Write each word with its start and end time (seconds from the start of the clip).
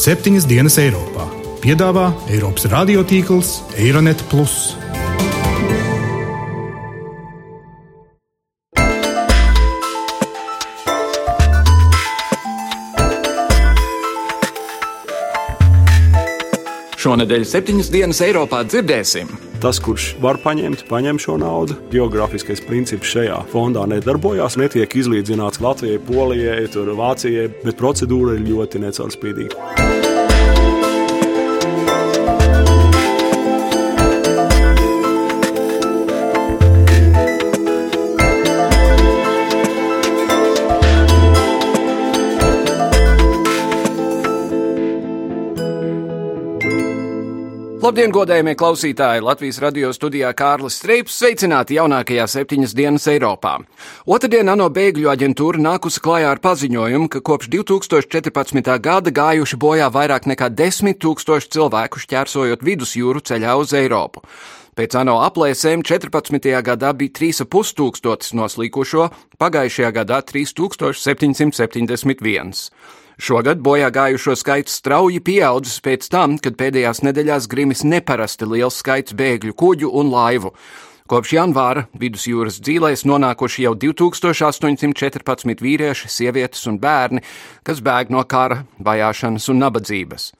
septiņas 0.00 0.46
dienas 0.48 0.78
Eiropā. 0.80 1.26
Piedāvā 1.60 2.06
Eiropas 2.32 2.64
radiotīkls 2.72 3.50
Eironet. 3.76 4.22
Šonadēļ 17.00 17.44
septiņas 17.52 17.92
dienas 17.92 18.24
Eiropā 18.24 18.64
dzirdēsim. 18.64 19.49
Tas, 19.60 19.76
kurš 19.76 20.14
var 20.24 20.38
paņemt, 20.40 20.86
paņem 20.88 21.18
šo 21.20 21.34
naudu. 21.36 21.74
Geogrāfiskais 21.92 22.62
princips 22.64 23.10
šajā 23.12 23.42
fondā 23.52 23.82
nedarbojās. 23.92 24.56
Netiek 24.56 24.96
izlīdzināts 25.02 25.60
Latvijai, 25.60 26.00
Polijai, 26.06 26.62
Vācijai, 26.96 27.50
bet 27.60 27.76
procedūra 27.76 28.38
ir 28.38 28.46
ļoti 28.48 28.80
necaurspīdīga. 28.86 30.09
Labdien, 47.80 48.10
godējumie 48.12 48.52
klausītāji! 48.60 49.22
Latvijas 49.24 49.56
radio 49.64 49.88
studijā 49.96 50.28
Kārlis 50.36 50.74
Streips 50.76 51.14
sveicināti 51.16 51.78
jaunākajā 51.78 52.26
septiņas 52.28 52.74
dienas 52.76 53.06
Eiropā. 53.08 53.54
Otradien 54.04 54.52
ANO 54.52 54.66
bēgļu 54.68 55.08
aģentūra 55.08 55.56
nākusi 55.64 56.02
klajā 56.04 56.28
ar 56.34 56.42
paziņojumu, 56.44 57.08
ka 57.08 57.24
kopš 57.24 57.48
2014. 57.54 58.68
gada 58.84 59.14
gājuši 59.16 59.56
bojā 59.64 59.88
vairāk 59.96 60.28
nekā 60.28 60.52
10 60.52 61.00
tūkstoši 61.00 61.48
cilvēku 61.56 61.96
šķērsojot 62.04 62.60
vidusjūru 62.68 63.24
ceļā 63.24 63.56
uz 63.64 63.72
Eiropu. 63.72 64.28
Pēc 64.76 65.00
ANO 65.00 65.16
aplēsēm 65.24 65.80
14. 65.80 66.52
gadā 66.60 66.92
bija 66.92 67.16
3,5 67.16 67.48
tūkstotis 67.80 68.36
noslīkušo, 68.36 69.08
pagājušajā 69.40 69.88
gadā 69.96 70.20
3771. 70.28 72.68
Šogad 73.20 73.58
bojā 73.60 73.90
gājušo 73.92 74.32
skaits 74.38 74.78
strauji 74.80 75.18
pieaudzis 75.20 75.82
pēc 75.84 76.06
tam, 76.08 76.38
kad 76.40 76.54
pēdējās 76.56 77.02
nedēļās 77.04 77.48
grimis 77.52 77.82
neparasti 77.84 78.48
liels 78.48 78.78
skaits 78.80 79.12
bēgļu 79.12 79.52
kuģu 79.60 79.90
un 80.00 80.08
laivu. 80.08 80.54
Kopš 81.10 81.34
janvāra 81.36 81.82
vidusjūras 82.00 82.56
dzīvēs 82.64 83.04
nonākuši 83.04 83.66
jau 83.66 83.74
2814 83.84 85.60
vīrieši, 85.60 86.08
sievietes 86.08 86.64
un 86.70 86.80
bērni, 86.80 87.20
kas 87.66 87.84
bēg 87.84 88.14
no 88.14 88.24
kara, 88.24 88.62
vajāšanas 88.80 89.52
un 89.52 89.64
nabadzības. 89.66 90.30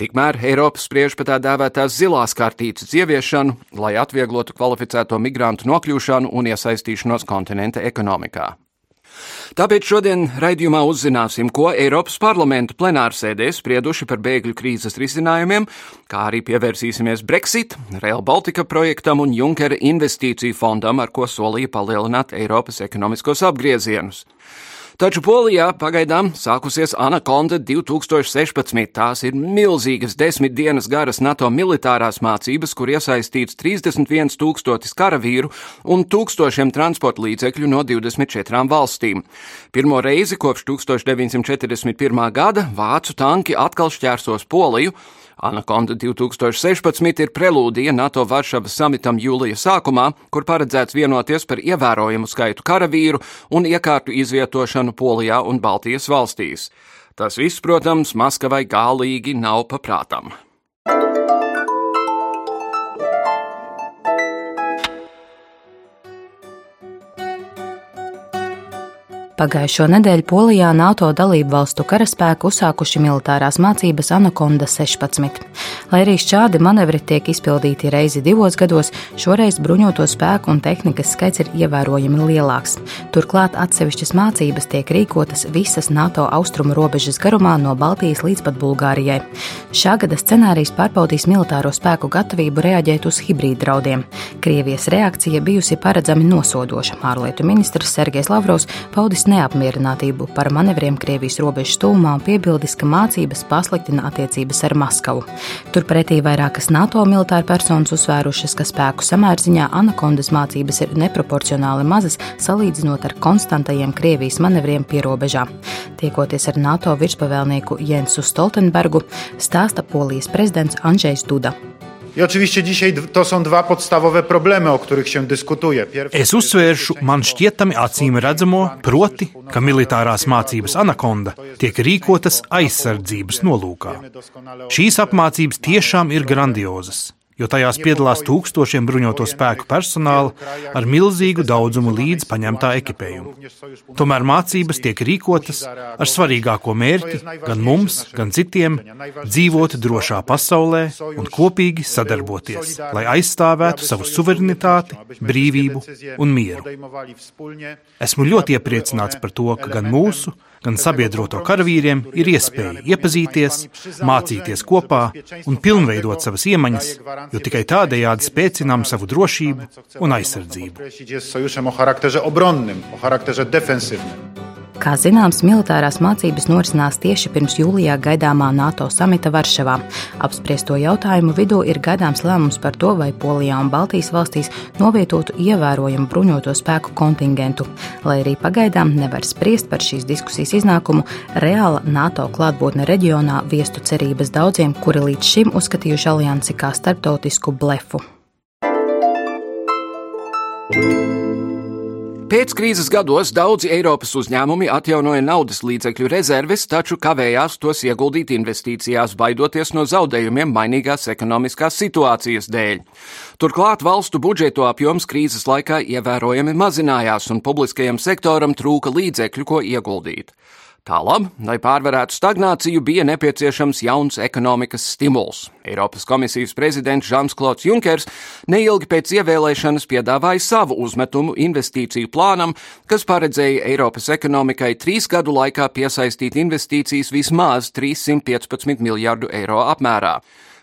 Tikmēr 0.00 0.40
Eiropa 0.40 0.80
spriež 0.80 1.18
par 1.18 1.28
tā 1.28 1.42
dēvētās 1.44 1.92
zilās 1.98 2.32
kartītes 2.34 2.96
ieviešanu, 2.96 3.58
lai 3.76 3.98
atvieglotu 4.00 4.56
kvalificēto 4.56 5.20
migrantu 5.20 5.68
nokļūšanu 5.68 6.32
un 6.32 6.54
iesaistīšanos 6.54 7.28
kontinenta 7.28 7.84
ekonomikā. 7.84 8.54
Tāpēc 9.54 9.86
šodien 9.86 10.26
raidījumā 10.42 10.80
uzzināsim, 10.88 11.50
ko 11.54 11.68
Eiropas 11.70 12.16
parlamenta 12.22 12.74
plenārsēdē 12.78 13.50
sprieduši 13.54 14.08
par 14.10 14.18
bēgļu 14.24 14.54
krīzes 14.58 14.98
risinājumiem, 15.00 15.68
kā 16.10 16.26
arī 16.30 16.42
pievērsīsimies 16.48 17.22
Brexit, 17.26 17.78
Rail 18.02 18.24
Baltica 18.26 18.66
projektam 18.66 19.22
un 19.22 19.34
Junkera 19.36 19.78
investīciju 19.78 20.58
fondam, 20.58 21.02
ar 21.04 21.14
ko 21.14 21.28
solīja 21.30 21.70
palielināt 21.76 22.34
Eiropas 22.34 22.82
ekonomiskos 22.84 23.44
apgriezienus. 23.46 24.24
Taču 24.94 25.24
Polijā 25.26 25.72
pagaidām 25.74 26.28
sākusies 26.38 26.92
Anakonda 27.02 27.56
2016. 27.58 28.92
Tās 28.94 29.24
ir 29.26 29.34
milzīgas 29.34 30.14
desmit 30.14 30.54
dienas 30.54 30.86
garas 30.86 31.18
NATO 31.18 31.48
militārās 31.50 32.20
mācības, 32.22 32.76
kur 32.78 32.92
iesaistīts 32.92 33.58
31 33.58 34.30
tūkstotis 34.38 34.94
karavīru 34.94 35.50
un 35.90 36.06
tūkstošiem 36.06 36.70
transporta 36.76 37.24
līdzekļu 37.26 37.72
no 37.72 37.82
24 37.82 38.62
valstīm. 38.70 39.24
Pirmo 39.74 39.98
reizi 39.98 40.38
kopš 40.38 40.62
1941. 40.70 42.22
gada 42.30 42.68
vācu 42.78 43.18
tanki 43.18 43.58
atkal 43.58 43.90
šķērsos 43.90 44.46
Poliju, 44.46 44.94
Anakonda 45.42 45.96
2016 45.98 47.22
ir 47.24 47.32
prelūdija 47.34 47.92
NATO 47.94 48.24
Varšavas 48.28 48.76
samitam 48.78 49.18
jūlija 49.18 49.58
sākumā, 49.58 50.10
kur 50.30 50.46
paredzēts 50.46 50.94
vienoties 50.94 51.46
par 51.46 51.58
ievērojamu 51.58 52.30
skaitu 52.30 52.62
karavīru 52.66 53.20
un 53.50 53.66
iekārtu 53.66 54.14
izvietošanu 54.14 54.94
Polijā 54.94 55.42
un 55.42 55.60
Baltijas 55.60 56.08
valstīs. 56.08 56.70
Tas 57.14 57.38
viss, 57.38 57.62
protams, 57.62 58.14
Maskavai 58.14 58.64
galīgi 58.66 59.34
nav 59.38 59.66
paprātam. 59.70 60.32
Pagājušo 69.34 69.88
nedēļu 69.90 70.22
Polijā 70.30 70.68
NATO 70.78 71.08
dalību 71.10 71.50
valstu 71.50 71.82
karaspēku 71.90 72.46
uzsākuši 72.52 73.00
militārās 73.02 73.56
mācības 73.58 74.12
Anakonda 74.14 74.68
16. 74.70 75.40
Lai 75.90 76.02
arī 76.04 76.14
šādi 76.22 76.60
manevri 76.62 77.00
tiek 77.02 77.26
izpildīti 77.32 77.90
reizi 77.90 78.22
divos 78.22 78.54
gados, 78.54 78.92
šoreiz 79.18 79.58
bruņoto 79.58 80.06
spēku 80.06 80.52
un 80.52 80.60
tehnikas 80.62 81.16
skaits 81.16 81.42
ir 81.42 81.50
ievērojami 81.50 82.28
lielāks. 82.28 82.76
Turklāt 83.16 83.58
atsevišķas 83.58 84.14
mācības 84.14 84.70
tiek 84.70 84.92
rīkotas 84.94 85.48
visas 85.56 85.90
NATO 85.90 86.28
austrumu 86.30 86.78
robežas 86.78 87.18
garumā 87.18 87.56
no 87.58 87.74
Baltijas 87.74 88.22
līdz 88.22 88.44
pat 88.46 88.62
Bulgārijai. 88.62 89.18
Šā 89.74 89.96
gada 89.98 90.14
scenārijs 90.14 90.70
pārbaudīs 90.78 91.26
militāro 91.26 91.74
spēku 91.74 92.06
gatavību 92.06 92.68
reaģēt 92.68 93.10
uz 93.10 93.18
hibrīd 93.26 93.58
draudiem. 93.66 94.06
Krievijas 94.46 94.86
reakcija 94.94 95.42
bijusi 95.42 95.74
paredzami 95.74 96.22
nosodoša. 96.30 97.02
Ārlietu 97.02 97.42
ministrs 97.50 97.98
Sergejs 97.98 98.30
Lavrovs 98.30 98.70
paudis 98.94 99.23
paudis 99.24 99.30
neapmierinātību 99.30 100.28
par 100.34 100.50
manevriem 100.52 100.96
Krievijas 100.96 101.38
robežas 101.40 101.78
tūmā 101.80 102.14
un 102.16 102.22
piebildis, 102.22 102.76
ka 102.76 102.86
mācības 102.86 103.44
pasliktina 103.48 104.04
attiecības 104.08 104.64
ar 104.64 104.74
Maskavu. 104.74 105.24
Turpretī 105.72 106.20
vairākas 106.22 106.70
NATO 106.70 107.04
militāra 107.04 107.44
personas 107.44 107.92
uzsvērušas, 107.92 108.54
ka 108.54 108.64
spēku 108.64 109.04
samērziņā 109.04 109.70
anakondas 109.72 110.30
mācības 110.30 110.80
ir 110.82 110.94
neproporcionāli 110.96 111.84
mazas 111.84 112.18
salīdzinot 112.38 113.04
ar 113.04 113.14
konstantajiem 113.20 113.92
Krievijas 113.92 114.40
manevriem 114.40 114.84
pierobežā. 114.84 115.46
Tiekoties 115.96 116.48
ar 116.48 116.58
NATO 116.58 116.94
virspavēlnieku 116.96 117.78
Jensu 117.80 118.22
Stoltenbergu, 118.22 119.04
stāsta 119.38 119.82
Polijas 119.82 120.28
prezidents 120.28 120.76
Andrzejs 120.82 121.24
Duda. 121.24 121.54
I 122.16 122.22
oczywiście 122.22 122.62
dzisiaj 122.62 122.94
to 123.12 123.24
są 123.24 123.42
dwa 123.42 123.62
podstawowe 123.62 124.22
problemy, 124.22 124.70
o 124.70 124.78
których 124.78 125.08
się 125.08 125.26
dyskutuje. 125.26 125.86
Pierwszy 125.86 126.18
es 126.18 126.34
uzsvēršu 126.34 126.94
man 127.02 127.22
šķietami 127.22 127.74
acīm 127.74 128.18
redzamo, 128.18 128.70
proti, 128.82 129.32
ka 129.50 129.60
militārās 129.60 130.26
mācības 130.30 130.76
anakonda 130.78 131.34
tiek 131.58 131.74
rīkotas 131.78 132.42
aizsardzības 132.50 133.42
nolūkā. 133.42 133.98
Šīs 134.70 135.00
apmācības 135.02 135.58
tiešām 135.58 136.14
ir 136.14 136.22
grandiozas 136.24 137.12
jo 137.40 137.48
tajās 137.50 137.78
piedalās 137.82 138.22
tūkstošiem 138.26 138.86
bruņoto 138.86 139.26
spēku 139.28 139.66
personāla 139.70 140.32
ar 140.76 140.86
milzīgu 140.86 141.44
daudzumu 141.46 141.94
līdz 141.96 142.28
paņemtā 142.30 142.74
ekipējuma. 142.80 143.34
Tomēr 143.98 144.26
mācības 144.26 144.80
tiek 144.84 145.02
rīkotas 145.08 145.64
ar 145.66 146.10
svarīgāko 146.10 146.76
mērķi 146.78 147.20
gan 147.44 147.62
mums, 147.64 148.00
gan 148.14 148.30
citiem- 148.34 148.78
dzīvot 149.32 149.76
drošā 149.82 150.22
pasaulē 150.22 150.84
un 151.18 151.26
kopīgi 151.26 151.84
sadarboties, 151.84 152.78
lai 152.94 153.04
aizstāvētu 153.18 153.82
savu 153.82 154.04
suverenitāti, 154.04 154.98
brīvību 155.20 155.84
un 156.18 156.34
mieru. 156.38 156.62
Esmu 158.00 158.24
ļoti 158.30 158.58
iepriecināts 158.58 159.20
par 159.20 159.30
to, 159.30 159.56
ka 159.56 159.68
gan 159.68 159.90
mūsu, 159.90 160.32
gan 160.34 160.53
sabiedroto 160.80 161.42
karavīriem 161.44 162.02
ir 162.16 162.30
iespēja 162.34 162.84
iepazīties, 162.94 163.60
mācīties 164.10 164.64
kopā 164.68 165.02
un 165.50 165.60
pilnveidot 165.64 166.24
savas 166.24 166.46
iemaņas, 166.52 166.88
jo 167.34 167.42
tikai 167.48 167.64
tādējādi 167.74 168.28
spēcinām 168.30 168.88
savu 168.88 169.04
drošību 169.10 169.60
un 170.00 170.16
aizsardzību. 170.18 170.76
Kā 174.74 174.96
zināms, 174.98 175.38
militārās 175.46 176.00
mācības 176.02 176.48
norisinās 176.50 176.96
tieši 177.02 177.30
pirms 177.30 177.54
jūlijā 177.60 177.94
gaidāmā 178.02 178.48
NATO 178.54 178.88
samita 178.90 179.30
Varšavā. 179.30 179.76
Apspriesto 180.26 180.74
jautājumu 180.80 181.34
vidū 181.36 181.60
ir 181.62 181.78
gaidāms 181.82 182.24
lēmums 182.26 182.58
par 182.62 182.74
to, 182.80 182.90
vai 182.98 183.12
Polijā 183.12 183.60
un 183.62 183.70
Baltijas 183.70 184.10
valstīs 184.14 184.50
novietotu 184.80 185.36
ievērojamu 185.38 186.08
bruņoto 186.10 186.54
spēku 186.58 186.94
kontingentu. 186.98 187.68
Lai 188.04 188.18
arī 188.24 188.34
pagaidām 188.40 188.96
nevar 188.98 189.22
spriest 189.24 189.70
par 189.70 189.84
šīs 189.84 190.08
diskusijas 190.10 190.56
iznākumu, 190.58 191.06
reāla 191.38 191.84
NATO 191.86 192.26
klātbūtne 192.34 192.88
reģionā 192.90 193.44
viestu 193.50 193.78
cerības 193.78 194.34
daudziem, 194.34 194.74
kuri 194.74 195.06
līdz 195.12 195.32
šim 195.36 195.54
uzskatījuši 195.54 196.10
aliansi 196.16 196.58
kā 196.58 196.74
starptautisku 196.74 197.54
blefu. 197.54 198.02
Pēckrīzes 202.34 202.88
gados 202.90 203.28
daudzi 203.30 203.68
Eiropas 203.70 204.10
uzņēmumi 204.18 204.66
atjaunoja 204.74 205.22
naudas 205.22 205.60
līdzekļu 205.62 206.08
rezerves, 206.10 206.64
taču 206.66 206.96
kavējās 206.98 207.60
tos 207.62 207.84
ieguldīt 207.86 208.32
investīcijās, 208.34 209.14
baidoties 209.20 209.70
no 209.76 209.84
zaudējumiem 209.86 210.50
mainīgās 210.50 211.06
ekonomiskās 211.14 211.78
situācijas 211.78 212.50
dēļ. 212.50 212.82
Turklāt 213.38 213.86
valstu 213.86 214.18
budžetu 214.18 214.66
apjoms 214.66 215.06
krīzes 215.06 215.46
laikā 215.46 215.78
ievērojami 215.94 216.56
mazinājās 216.58 217.30
un 217.30 217.38
publiskajam 217.38 218.02
sektoram 218.02 218.58
trūka 218.58 218.90
līdzekļu, 218.90 219.46
ko 219.52 219.62
ieguldīt. 219.62 220.34
Tālāk, 220.84 221.30
lai 221.40 221.54
pārvarētu 221.64 222.12
stagnāciju, 222.12 222.82
bija 222.84 223.06
nepieciešams 223.08 223.78
jauns 223.86 224.18
ekonomikas 224.20 224.84
stimuls. 224.92 225.46
Eiropas 225.64 226.04
komisijas 226.04 226.52
prezidents 226.52 227.08
Žans 227.08 227.32
Klods 227.32 227.64
Junkers 227.64 228.04
neilgi 228.52 228.90
pēc 228.90 229.14
ievēlēšanas 229.16 229.88
piedāvāja 229.88 230.44
savu 230.44 230.76
uzmetumu 230.84 231.38
investīciju 231.40 232.12
plānam, 232.12 232.52
kas 232.84 233.08
paredzēja 233.08 233.64
Eiropas 233.72 234.10
ekonomikai 234.12 234.74
trīs 234.76 235.08
gadu 235.08 235.32
laikā 235.38 235.70
piesaistīt 235.72 236.36
investīcijas 236.44 237.14
vismaz 237.16 237.72
315 237.72 238.84
miljārdu 238.84 239.32
eiro 239.32 239.64
apmērā. 239.64 240.18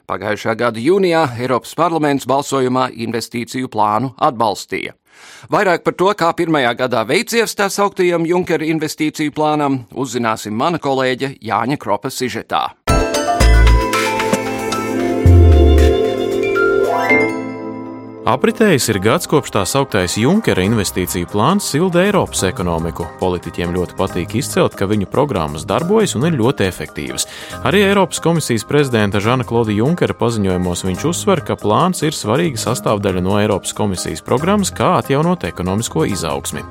Pagājušā 0.05 0.53
gada 0.53 0.85
jūnijā 0.85 1.31
Eiropas 1.41 1.73
parlaments 1.73 2.29
balsojumā 2.29 2.91
investīciju 2.93 3.73
plānu 3.73 4.13
atbalstīja. 4.21 5.00
Vairāk 5.51 5.83
par 5.87 5.97
to, 5.97 6.11
kā 6.17 6.29
pirmajā 6.37 6.75
gadā 6.83 7.05
veicies 7.07 7.57
tā 7.57 7.69
sauktajam 7.73 8.27
Junkera 8.29 8.67
investīciju 8.67 9.33
plānam, 9.35 9.83
uzzināsim 9.91 10.53
mana 10.53 10.81
kolēģe 10.81 11.35
Jāņa 11.41 11.79
Kropa 11.81 12.13
sižetā. 12.13 12.67
Apritējis 18.21 18.85
ir 18.91 18.99
gads, 19.01 19.25
kopš 19.25 19.49
tā 19.55 19.61
sauktais 19.65 20.13
Junkera 20.21 20.61
investīciju 20.61 21.25
plāns 21.31 21.65
silda 21.71 22.03
Eiropas 22.03 22.43
ekonomiku. 22.45 23.07
Politiķiem 23.17 23.73
ļoti 23.73 23.97
patīk 23.97 24.35
izcelt, 24.37 24.75
ka 24.77 24.85
viņu 24.85 25.07
programmas 25.09 25.65
darbojas 25.65 26.13
un 26.19 26.27
ir 26.29 26.37
ļoti 26.37 26.67
efektīvas. 26.67 27.25
Arī 27.65 27.81
Eiropas 27.87 28.21
komisijas 28.21 28.67
prezidenta 28.69 29.17
Žana 29.17 29.47
Klauda 29.49 29.73
Junkera 29.73 30.13
paziņojumos 30.13 30.85
viņš 30.85 31.07
uzsver, 31.09 31.41
ka 31.47 31.57
plāns 31.57 32.05
ir 32.05 32.13
svarīga 32.13 32.61
sastāvdaļa 32.61 33.25
no 33.25 33.41
Eiropas 33.41 33.73
komisijas 33.73 34.21
programmas, 34.21 34.69
kā 34.69 34.99
atjaunot 34.99 35.49
ekonomisko 35.49 36.05
izaugsmi. 36.13 36.61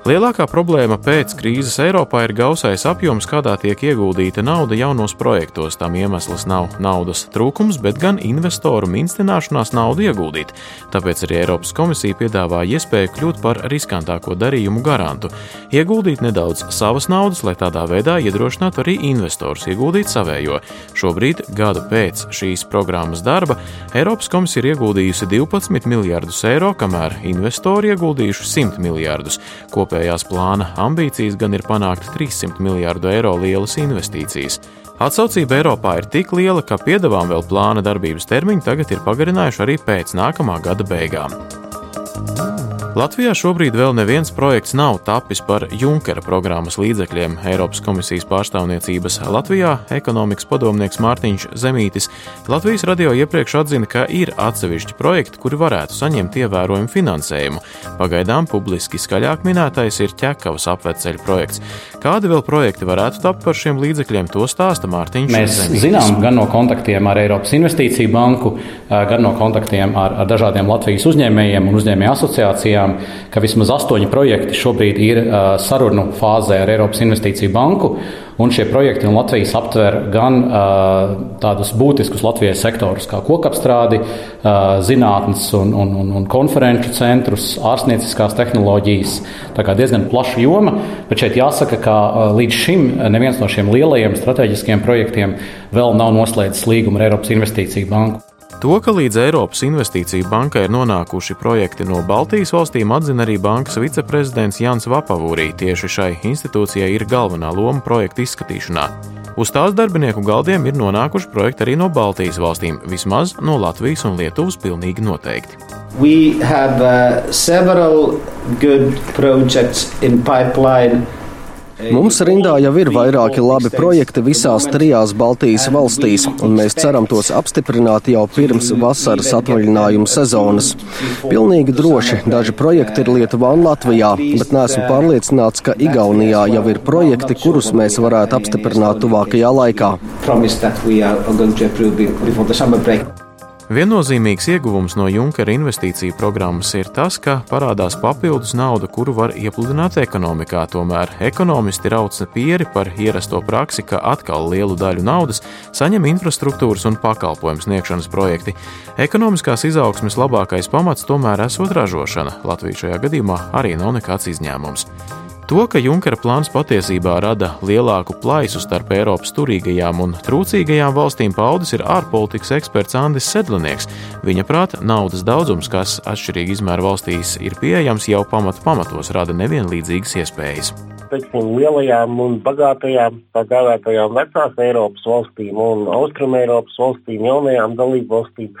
Lielākā 0.00 0.46
problēma 0.48 0.96
pēc 0.96 1.34
krīzes 1.36 1.74
Eiropā 1.84 2.22
ir 2.24 2.32
gausais 2.32 2.86
apjoms, 2.88 3.26
kādā 3.28 3.52
tiek 3.60 3.82
ieguldīta 3.84 4.40
nauda 4.40 4.72
jaunos 4.72 5.12
projektos. 5.12 5.76
Tam 5.76 5.92
iemesls 5.92 6.46
nav 6.48 6.72
naudas 6.80 7.26
trūkums, 7.30 7.76
bet 7.84 8.00
gan 8.00 8.16
investoru 8.16 8.88
minstināšanās 8.88 9.74
naudu 9.76 10.06
ieguldīt. 10.08 10.54
Tāpēc 10.94 11.26
arī 11.26 11.36
Eiropas 11.42 11.74
komisija 11.76 12.16
piedāvā 12.16 12.62
iespēju 12.72 13.10
kļūt 13.12 13.42
par 13.44 13.60
riskantāko 13.68 14.38
darījumu 14.40 14.80
garantu, 14.80 15.28
ieguldīt 15.68 16.24
nedaudz 16.24 16.64
savas 16.72 17.10
naudas, 17.12 17.44
lai 17.44 17.54
tādā 17.60 17.84
veidā 17.92 18.16
iedrošinātu 18.24 18.80
arī 18.80 18.96
investorus 19.12 19.68
ieguldīt 19.68 20.08
savējo. 20.08 20.62
Šobrīd, 20.96 21.44
gadu 21.52 21.84
pēc 21.92 22.24
šīs 22.32 22.64
programmas 22.72 23.20
darba, 23.20 23.60
Eiropas 23.92 24.32
komisija 24.32 24.64
ir 24.64 24.72
ieguldījusi 24.72 25.28
12 25.36 25.92
miljardus 25.92 26.40
eiro, 26.48 26.72
kamēr 26.72 27.20
investori 27.28 27.92
ieguldījuši 27.92 28.50
100 28.56 28.84
miljardus. 28.88 29.42
Kopējā 29.70 29.99
kopējās 30.00 30.24
plāna 30.30 30.70
ambīcijas 30.80 31.36
gan 31.36 31.52
ir 31.52 31.62
panākt 31.66 32.08
300 32.14 32.62
miljārdu 32.64 33.10
eiro 33.12 33.34
lielas 33.36 33.76
investīcijas. 33.76 34.56
Atsaucība 35.00 35.58
Eiropā 35.60 35.98
ir 36.00 36.08
tik 36.12 36.32
liela, 36.32 36.62
ka 36.64 36.80
piedāvām 36.80 37.28
vēl 37.28 37.44
plāna 37.48 37.84
darbības 37.84 38.28
termiņu 38.28 38.64
tagad 38.64 38.92
ir 38.92 39.04
pagarinājuši 39.04 39.64
arī 39.66 39.76
pēc 39.84 40.16
nākamā 40.16 40.60
gada 40.64 40.88
beigām. 40.88 41.36
Latvijā 42.90 43.30
šobrīd 43.38 43.76
vēl 43.78 43.92
neviens 43.94 44.32
projekts 44.34 44.72
nav 44.74 44.96
tapis 45.06 45.38
par 45.46 45.62
Junkera 45.70 46.18
programmas 46.24 46.74
līdzekļiem. 46.80 47.36
Eiropas 47.46 47.78
komisijas 47.86 48.24
pārstāvniecības 48.26 49.20
Latvijā 49.30 49.76
ekonomikas 49.94 50.48
padomnieks 50.50 50.98
Mārtiņš 50.98 51.44
Zemītis 51.54 52.08
Latvijas 52.50 52.82
radio 52.88 53.12
iepriekš 53.14 53.54
atzina, 53.60 53.86
ka 53.86 54.02
ir 54.10 54.32
atsevišķi 54.34 54.96
projekti, 54.98 55.38
kuri 55.38 55.60
varētu 55.60 55.94
saņemt 55.94 56.38
ievērojumu 56.42 56.90
finansējumu. 56.90 57.62
Pagaidām 58.00 58.48
publiski 58.50 58.98
skaļāk 58.98 59.46
minētais 59.46 60.00
ir 60.02 60.16
ķekavas 60.18 60.66
apveceļu 60.74 61.22
projekts. 61.22 61.62
Kādi 62.02 62.32
vēl 62.32 62.42
projekti 62.42 62.90
varētu 62.90 63.22
tapt 63.22 63.46
par 63.46 63.54
šiem 63.54 63.78
līdzekļiem, 63.84 64.32
to 64.34 64.48
stāsta 64.50 64.90
Mārtiņš. 64.90 65.30
Mēs 65.36 65.60
Zemītis. 65.60 65.84
zinām 65.86 66.18
gan 66.26 66.40
no 66.40 66.48
kontaktiem 66.50 67.06
ar 67.06 67.22
Eiropas 67.22 67.54
Investīciju 67.54 68.10
banku, 68.10 68.56
gan 68.90 69.22
no 69.22 69.36
kontaktiem 69.38 69.94
ar, 69.94 70.18
ar 70.24 70.30
dažādiem 70.34 70.66
Latvijas 70.74 71.06
uzņēmējiem 71.12 71.70
un 71.70 71.82
uzņēmēju 71.84 72.14
asociācijām 72.18 72.79
dzirdējām, 72.80 72.96
ka 73.30 73.40
vismaz 73.42 73.70
astoņi 73.76 74.10
projekti 74.10 74.56
šobrīd 74.56 74.98
ir 74.98 75.22
uh, 75.22 75.56
sarunu 75.60 76.10
fāzē 76.16 76.62
ar 76.62 76.70
Eiropas 76.70 77.00
Investīciju 77.04 77.52
banku. 77.52 77.96
Un 78.40 78.48
šie 78.48 78.64
projekti 78.70 79.04
no 79.04 79.18
Latvijas 79.18 79.52
aptver 79.54 79.98
gan 80.12 80.38
uh, 80.46 81.10
tādus 81.42 81.74
būtiskus 81.76 82.22
Latvijas 82.24 82.62
sektorus, 82.64 83.04
kā 83.10 83.20
kokapstrādi, 83.20 84.00
uh, 84.00 84.80
zinātnes 84.80 85.50
un, 85.58 85.74
un, 85.76 85.92
un, 86.00 86.14
un 86.16 86.24
konferenču 86.30 86.94
centrus, 86.96 87.58
ārstnieciskās 87.60 88.38
tehnoloģijas. 88.38 89.18
Tā 89.58 89.66
kā 89.66 89.76
diezgan 89.76 90.08
plaša 90.08 90.40
joma, 90.40 90.78
bet 91.10 91.20
šeit 91.20 91.36
jāsaka, 91.36 91.82
ka 91.84 91.98
uh, 92.00 92.24
līdz 92.40 92.64
šim 92.64 92.88
neviens 93.12 93.42
no 93.42 93.50
šiem 93.50 93.68
lielajiem 93.74 94.16
strateģiskiem 94.16 94.80
projektiem 94.88 95.36
vēl 95.76 95.96
nav 96.00 96.16
noslēdzis 96.16 96.68
līgumu 96.70 96.96
ar 96.96 97.10
Eiropas 97.10 97.36
Investīciju 97.36 97.92
banku. 97.92 98.29
To, 98.60 98.74
ka 98.84 98.92
līdz 98.92 99.16
Eiropas 99.22 99.62
Investīciju 99.64 100.26
bankai 100.28 100.66
ir 100.66 100.72
nonākuši 100.74 101.32
projekti 101.40 101.86
no 101.88 102.02
Baltijas 102.04 102.50
valstīm, 102.52 102.90
atzina 102.92 103.24
arī 103.24 103.38
bankas 103.40 103.78
viceprezidents 103.80 104.58
Jans 104.60 104.84
Vapavūrī. 104.84 105.46
Tieši 105.56 105.88
šai 105.88 106.08
institūcijai 106.28 106.90
ir 106.92 107.06
galvenā 107.08 107.54
loma 107.56 107.80
projektu 107.80 108.20
izskatīšanā. 108.26 108.84
Uz 109.40 109.48
tās 109.54 109.72
darbinieku 109.72 110.20
galdiem 110.26 110.68
ir 110.68 110.76
nonākuši 110.76 111.30
projekti 111.32 111.64
arī 111.64 111.78
no 111.80 111.88
Baltijas 111.88 112.36
valstīm, 112.42 112.76
vismaz 112.84 113.32
no 113.40 113.56
Latvijas 113.62 114.04
un 114.04 114.20
Lietuvas 114.20 114.60
pilnīgi 114.60 115.06
noteikti. 115.08 115.56
We 115.96 116.36
have 116.44 116.84
uh, 116.84 117.32
several 117.32 118.20
good 118.60 118.92
projects 119.16 119.88
in 120.04 120.20
pipeline 120.20 121.06
Mums 121.88 122.18
rindā 122.26 122.56
jau 122.60 122.72
ir 122.76 122.90
vairāki 122.92 123.40
labi 123.40 123.70
projekti 123.72 124.22
visās 124.24 124.66
trijās 124.68 125.14
Baltijas 125.16 125.68
valstīs, 125.72 126.26
un 126.44 126.56
mēs 126.58 126.76
ceram 126.76 127.06
tos 127.10 127.30
apstiprināt 127.32 128.10
jau 128.12 128.26
pirms 128.34 128.68
vasaras 128.82 129.30
atvaļinājuma 129.38 130.08
sezonas. 130.10 130.74
Pilnīgi 131.24 131.74
droši 131.76 132.20
daži 132.26 132.54
projekti 132.58 133.04
ir 133.04 133.12
Lietuvā 133.16 133.54
un 133.56 133.64
Latvijā, 133.68 134.12
bet 134.18 134.52
neesmu 134.56 134.84
pārliecināts, 134.90 135.64
ka 135.64 135.78
Igaunijā 135.80 136.44
jau 136.56 136.66
ir 136.74 136.82
projekti, 136.84 137.38
kurus 137.46 137.72
mēs 137.76 137.96
varētu 138.02 138.40
apstiprināt 138.42 139.00
tuvākajā 139.06 139.56
laikā. 139.62 139.96
Viennozīmīgs 143.70 144.48
ieguvums 144.50 144.96
no 144.98 145.04
Junkera 145.06 145.52
investīciju 145.54 146.16
programmas 146.18 146.72
ir 146.74 146.88
tas, 146.90 147.20
ka 147.22 147.36
parādās 147.46 147.94
papildus 148.02 148.50
nauda, 148.58 148.88
kuru 148.90 149.14
var 149.14 149.30
iepludināt 149.38 149.94
ekonomikā. 150.02 150.64
Tomēr 150.72 151.12
ekonomisti 151.22 151.92
rauca 151.94 152.26
pieri 152.34 152.66
par 152.74 152.90
ierasto 152.98 153.38
praksi, 153.46 153.86
ka 153.86 154.02
atkal 154.10 154.50
lielu 154.50 154.74
daļu 154.74 155.06
naudas 155.06 155.38
saņem 155.70 156.10
infrastruktūras 156.16 156.88
un 156.90 156.98
pakalpojumu 156.98 157.62
sniegšanas 157.68 158.10
projekti. 158.10 158.58
Ekonomiskās 158.98 159.68
izaugsmes 159.70 160.18
labākais 160.18 160.66
pamats 160.66 161.06
tomēr 161.06 161.46
esot 161.46 161.70
ražošana. 161.70 162.40
Latvija 162.42 162.84
šajā 162.84 163.02
gadījumā 163.06 163.38
arī 163.54 163.78
nav 163.78 163.94
nekāds 164.00 164.32
izņēmums. 164.34 164.90
To, 165.50 165.64
ka 165.66 165.80
Junkera 165.82 166.14
plāns 166.14 166.46
patiesībā 166.46 167.16
rada 167.24 167.48
lielāku 167.66 168.14
plaisu 168.22 168.60
starp 168.62 168.92
Eiropas 168.94 169.32
turīgajām 169.34 169.98
un 170.04 170.12
trūcīgajām 170.22 170.94
valstīm, 170.94 171.34
paudis 171.34 171.74
ir 171.74 171.82
ārpolitikas 171.82 172.52
eksperts 172.60 172.94
Andris 172.94 173.26
Sedlinieks. 173.34 173.88
Viņa 174.22 174.44
prāta 174.46 174.78
naudas 174.78 175.24
daudzums, 175.26 175.66
kas 175.72 175.96
atšķirīgi 176.06 176.54
izmēra 176.54 176.86
valstīs 176.86 177.34
ir 177.42 177.58
pieejams, 177.58 178.06
jau 178.12 178.22
pamat 178.30 178.62
pamatos 178.62 179.10
rada 179.16 179.34
nevienlīdzīgas 179.42 180.14
iespējas 180.22 180.70
teiksim, 181.10 181.56
lielajām 181.58 182.20
un 182.22 182.36
bagātajām, 182.44 183.16
tā 183.34 183.42
dēvētajām 183.50 184.14
vecās 184.14 184.60
Eiropas 184.62 185.08
valstīm 185.10 185.58
un 185.58 185.88
Austrum 185.90 186.36
Eiropas 186.38 186.78
valstīm, 186.78 187.26
jaunajām 187.26 187.74
dalību 187.80 188.14
valstīm, 188.14 188.52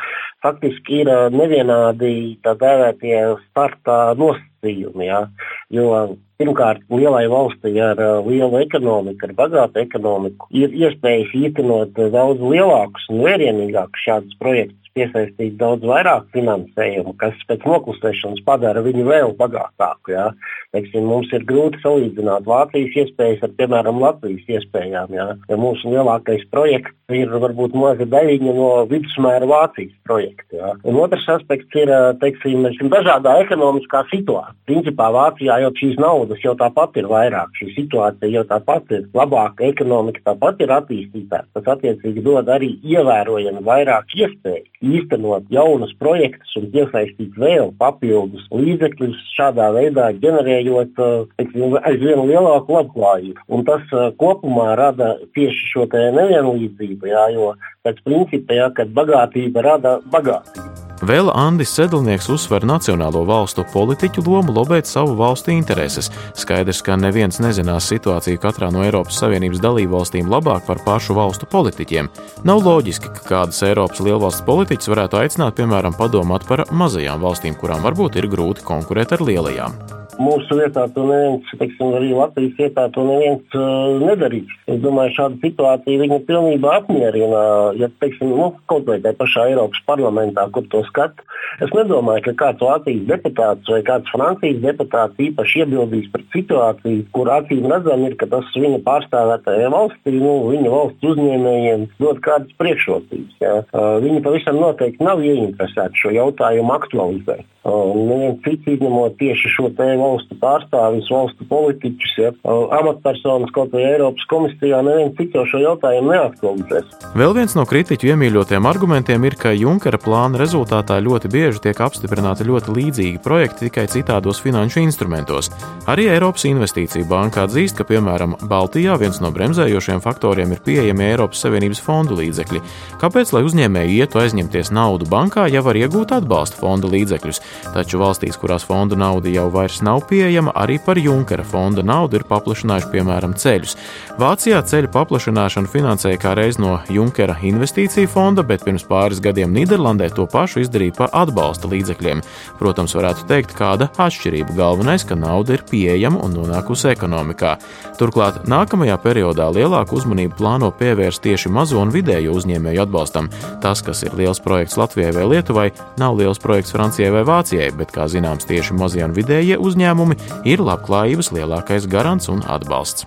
faktiski 0.42 1.04
ir 1.04 1.14
nevienādi 1.30 2.40
tā 2.42 2.58
dēvētie 2.58 3.20
starta 3.44 4.02
nosacījumi. 4.18 4.49
Ja? 4.62 5.22
Jo 5.70 5.92
Pirmkārt, 6.40 6.86
lielai 6.88 7.26
valstī 7.28 7.74
ar 7.84 7.98
uh, 8.00 8.24
lielu 8.24 8.62
ekonomiku, 8.62 9.26
ar 9.26 9.32
bagātu 9.36 9.82
ekonomiku, 9.82 10.46
ir 10.56 10.72
iespējas 10.72 11.34
īstenot 11.36 12.00
uh, 12.00 12.06
daudz 12.14 12.40
lielākus 12.40 13.04
un 13.12 13.20
vērienīgākus 13.26 14.06
šādus 14.06 14.38
projektus. 14.40 14.79
Piesaistīt 14.96 15.56
daudz 15.60 15.86
vairāk 15.86 16.28
finansējumu, 16.34 17.14
kas 17.20 17.36
pēc 17.48 17.66
noklusēšanas 17.68 18.42
padara 18.46 18.82
viņu 18.84 19.06
vēl 19.06 19.34
bagātāku. 19.38 20.14
Ja? 20.14 20.30
Teiksim, 20.74 21.06
mums 21.10 21.30
ir 21.34 21.44
grūti 21.48 21.80
salīdzināt 21.82 22.46
Vācijas 22.46 22.96
iespējas 23.04 23.44
ar, 23.46 23.54
piemēram, 23.58 24.00
Latvijas 24.02 24.50
iespējām. 24.58 25.14
Ja? 25.16 25.26
Ja 25.50 25.58
mūsu 25.60 25.90
lielākais 25.92 26.44
projekts 26.52 26.96
ir 27.10 27.32
varbūt 27.42 27.74
maza 27.74 28.06
daļiņa 28.06 28.54
no 28.54 28.70
vidusmēra 28.90 29.48
Vācijas 29.50 29.94
projekta. 30.06 30.50
Ja? 30.58 30.72
Un 30.86 31.00
otrs 31.02 31.26
aspekts 31.36 31.78
ir 31.78 31.90
teiksim, 32.22 32.66
dažādā 32.92 33.36
ekonomiskā 33.44 34.04
situācija. 34.12 34.56
Principā 34.70 35.08
Vācijā 35.14 35.58
jau 35.64 35.72
šīs 35.78 35.98
naudas 36.02 36.42
jau 36.44 36.54
tāpat 36.58 36.98
ir 37.00 37.08
vairāk, 37.10 37.54
šī 37.58 37.72
situācija 37.74 38.30
jau 38.30 38.44
tāpat 38.50 38.94
ir 38.94 39.08
labāka, 39.16 39.66
ekonomika 39.66 40.22
tāpat 40.30 40.62
ir 40.62 40.74
attīstītāka. 40.76 41.48
Tas 41.56 41.72
attiecīgi 41.74 42.22
dod 42.24 42.50
arī 42.52 42.76
ievērojami 42.86 43.64
vairāk 43.66 44.14
iespēju 44.18 44.79
īstenot 44.80 45.48
jaunus 45.52 45.92
projektus 46.00 46.56
un 46.58 46.68
piesaistīt 46.72 47.36
vēl 47.40 47.72
papildus 47.80 48.46
līdzekļus, 48.54 49.18
šādā 49.36 49.70
veidā 49.76 50.10
ģenerējot 50.22 51.00
teiksim, 51.36 51.78
aizvien 51.84 52.24
lielāku 52.30 52.78
labklājību. 52.78 53.46
Un 53.52 53.64
tas 53.68 53.96
kopumā 54.20 54.74
rada 54.80 55.14
tieši 55.36 55.72
šo 55.74 55.88
nevienlīdzību, 55.90 57.10
jā, 57.12 57.26
jo 57.36 57.54
pēc 57.86 58.04
principa, 58.06 58.56
jā, 58.56 58.70
kad 58.76 58.94
bagātība 58.96 59.66
rada 59.66 59.98
bagātību. 60.12 60.88
Vēl 61.00 61.30
Andris 61.32 61.70
Sedlnieks 61.72 62.26
uzsver 62.28 62.66
nacionālo 62.68 63.22
valstu 63.24 63.62
politiķu 63.72 64.20
lomu 64.26 64.52
lobēt 64.52 64.84
savu 64.84 65.14
valstu 65.16 65.48
intereses. 65.54 66.10
Skaidrs, 66.36 66.82
ka 66.84 66.98
neviens 67.00 67.40
nezinās 67.40 67.86
situāciju 67.88 68.36
katrā 68.42 68.68
no 68.68 68.82
Eiropas 68.84 69.16
Savienības 69.22 69.62
dalībvalstīm 69.64 70.28
labāk 70.28 70.66
par 70.66 70.82
pašu 70.84 71.16
valstu 71.16 71.48
politiķiem. 71.48 72.10
Nav 72.44 72.60
loģiski, 72.66 73.08
ka 73.16 73.24
kādas 73.30 73.62
Eiropas 73.64 74.02
lielvalsts 74.04 74.44
politiķis 74.44 74.69
varētu 74.90 75.18
aicināt, 75.20 75.56
piemēram, 75.58 75.96
padomāt 75.98 76.46
par 76.48 76.66
mazajām 76.70 77.22
valstīm, 77.26 77.58
kurām 77.58 77.82
varbūt 77.82 78.20
ir 78.22 78.30
grūti 78.30 78.66
konkurēt 78.66 79.16
ar 79.18 79.26
lielajām 79.26 79.99
mūsu 80.20 80.58
vietā 80.58 80.86
to 80.94 81.04
neviens, 81.08 81.48
teiksim, 81.58 81.94
arī 81.98 82.12
Latvijas 82.14 82.56
vietā 82.58 82.86
to 82.94 83.04
neviens 83.08 83.56
uh, 83.56 83.98
nedarīs. 84.02 84.52
Es 84.70 84.80
domāju, 84.84 85.16
šāda 85.16 85.40
situācija 85.44 86.02
viņa 86.04 86.20
pilnībā 86.28 86.76
apmierina, 86.82 87.42
ja, 87.80 87.90
teiksim, 88.02 88.34
nu, 88.36 88.50
kaut 88.70 88.88
vai 88.90 89.00
tajā 89.02 89.18
pašā 89.18 89.48
Eiropas 89.50 89.82
parlamentā, 89.88 90.46
kur 90.54 90.66
to 90.70 90.84
skata. 90.88 91.26
Es 91.64 91.72
nedomāju, 91.74 92.24
ka 92.28 92.36
kāds 92.44 92.64
Latvijas 92.64 93.06
deputāts 93.08 93.72
vai 93.72 93.80
kāds 93.86 94.12
Francijas 94.12 94.60
deputāts 94.62 95.24
īpaši 95.26 95.64
iebildīs 95.64 96.10
par 96.12 96.24
situāciju, 96.34 97.06
kur 97.16 97.32
acīm 97.34 97.66
redzam 97.72 98.04
ir, 98.06 98.16
ka 98.20 98.28
tas 98.30 98.48
viņa 98.54 98.80
pārstāvētajai 98.86 99.70
valstī, 99.74 100.14
nu, 100.20 100.34
viņa 100.52 100.74
valsts 100.74 101.10
uzņēmējiem 101.12 101.86
dod 102.00 102.20
kādas 102.24 102.54
priekšrocības. 102.60 103.38
Ja. 103.42 103.56
Uh, 103.72 103.96
viņi 104.04 104.22
pavisam 104.24 104.60
noteikti 104.60 105.04
nav 105.04 105.24
ieinteresēti 105.24 106.04
šo 106.04 106.14
jautājumu 106.16 106.76
aktualizēt. 106.76 107.46
Uh, 107.60 107.92
neviens 107.92 108.40
cits 108.46 108.70
izņemot 108.76 109.18
tieši 109.20 109.50
šo 109.52 109.68
tēmu 109.76 110.09
valstu 110.10 110.36
pārstāvjus, 110.42 111.10
valstu 111.14 111.46
politiķus, 111.50 112.14
ja, 112.20 112.32
amatpersonas 112.80 113.52
kaut 113.54 113.72
vai 113.74 113.86
Eiropas 113.88 114.26
komisijā, 114.30 114.82
neviens 114.86 115.16
cits 115.18 115.36
jau 115.38 115.46
šo 115.48 115.62
jautājumu 115.62 116.12
neaktualizēs. 116.12 117.08
Vēl 117.18 117.34
viens 117.36 117.56
no 117.58 117.64
kritiķu 117.68 118.12
iemīļotiem 118.12 118.68
argumentiem 118.70 119.24
ir, 119.28 119.36
ka 119.40 119.54
Junkera 119.56 119.98
plāna 120.00 120.40
rezultātā 120.40 121.00
ļoti 121.02 121.30
bieži 121.32 121.64
tiek 121.66 121.80
apstiprināti 121.82 122.46
ļoti 122.48 122.76
līdzīgi 122.76 123.22
projekti 123.24 123.68
tikai 123.68 123.86
citādos 123.90 124.42
finanšu 124.44 124.84
instrumentos. 124.84 125.50
Arī 125.90 126.06
Eiropas 126.12 126.46
Investīcija 126.46 127.08
banka 127.10 127.44
atzīst, 127.46 127.80
ka, 127.80 127.88
piemēram, 127.88 128.36
Baltijā 128.50 128.94
viens 129.00 129.18
no 129.24 129.32
bremzējošiem 129.34 130.02
faktoriem 130.04 130.54
ir 130.54 130.62
pieejami 130.66 131.08
Eiropas 131.10 131.42
Savienības 131.44 131.82
fondu 131.82 132.20
līdzekļi. 132.20 132.62
Kāpēc, 133.02 133.34
lai 133.34 133.42
uzņēmēji 133.48 133.98
ietu 134.04 134.22
aizņemties 134.22 134.70
naudu 134.76 135.08
bankā, 135.10 135.48
ja 135.50 135.64
var 135.66 135.78
iegūt 135.80 136.14
atbalsta 136.20 136.60
fonda 136.62 136.90
līdzekļus? 136.90 137.42
Taču 137.74 137.98
valstīs, 137.98 138.38
kurās 138.38 138.66
fondu 138.68 138.98
nauda 139.00 139.32
jau 139.32 139.48
vairs 139.50 139.80
nav 139.82 139.89
nav 139.90 140.04
pieejama, 140.06 140.52
arī 140.54 140.78
par 140.84 140.98
Junkera 140.98 141.42
fonda 141.44 141.82
naudu 141.82 142.20
ir 142.20 142.24
paplašinājuši 142.28 142.90
piemēram 142.92 143.34
ceļus. 143.38 143.74
Vācijā 144.20 144.60
ceļu 144.70 144.90
paplašināšanu 144.94 145.70
finansēja 145.72 146.20
kā 146.20 146.34
reiz 146.38 146.60
no 146.62 146.76
Junkera 146.92 147.34
investīciju 147.42 148.10
fonda, 148.12 148.44
bet 148.46 148.62
pirms 148.66 148.84
pāris 148.86 149.22
gadiem 149.24 149.50
Nīderlandē 149.56 150.10
to 150.14 150.28
pašu 150.30 150.62
izdarīja 150.62 150.94
par 150.98 151.14
atbalsta 151.24 151.70
līdzekļiem. 151.72 152.22
Protams, 152.60 152.94
varētu 152.94 153.26
teikt, 153.30 153.54
kāda 153.58 153.88
atšķirība 153.90 154.54
galvenais, 154.58 155.06
ka 155.08 155.18
nauda 155.18 155.56
ir 155.56 155.64
pieejama 155.70 156.22
un 156.22 156.36
nonākusi 156.38 156.92
ekonomikā. 156.92 157.56
Turklāt 157.98 158.44
nākamajā 158.50 158.98
periodā 159.02 159.48
lielāku 159.50 159.98
uzmanību 159.98 160.38
plāno 160.38 160.70
pievērst 160.76 161.24
tieši 161.26 161.50
mazo 161.50 161.80
un 161.82 161.90
vidējo 161.94 162.36
uzņēmēju 162.38 162.84
atbalstam. 162.84 163.30
Tas, 163.64 163.82
kas 163.82 164.04
ir 164.06 164.14
liels 164.20 164.42
projekts 164.44 164.78
Latvijai 164.80 165.12
vai 165.18 165.26
Lietuvai, 165.34 165.68
nav 166.00 166.20
liels 166.20 166.40
projekts 166.42 166.76
Francijai 166.76 167.10
vai 167.16 167.26
Vācijai, 167.26 167.72
bet, 167.76 167.92
kā 167.94 168.06
zināms, 168.12 168.46
tieši 168.48 168.76
mazie 168.78 169.04
un 169.08 169.16
vidējie 169.16 169.58
uzņēmēji 169.58 169.79
uzņēmumi 169.80 170.16
ir 170.48 170.60
labklājības 170.60 171.32
lielākais 171.32 171.88
garants 171.88 172.28
un 172.28 172.42
atbalsts. 172.44 173.06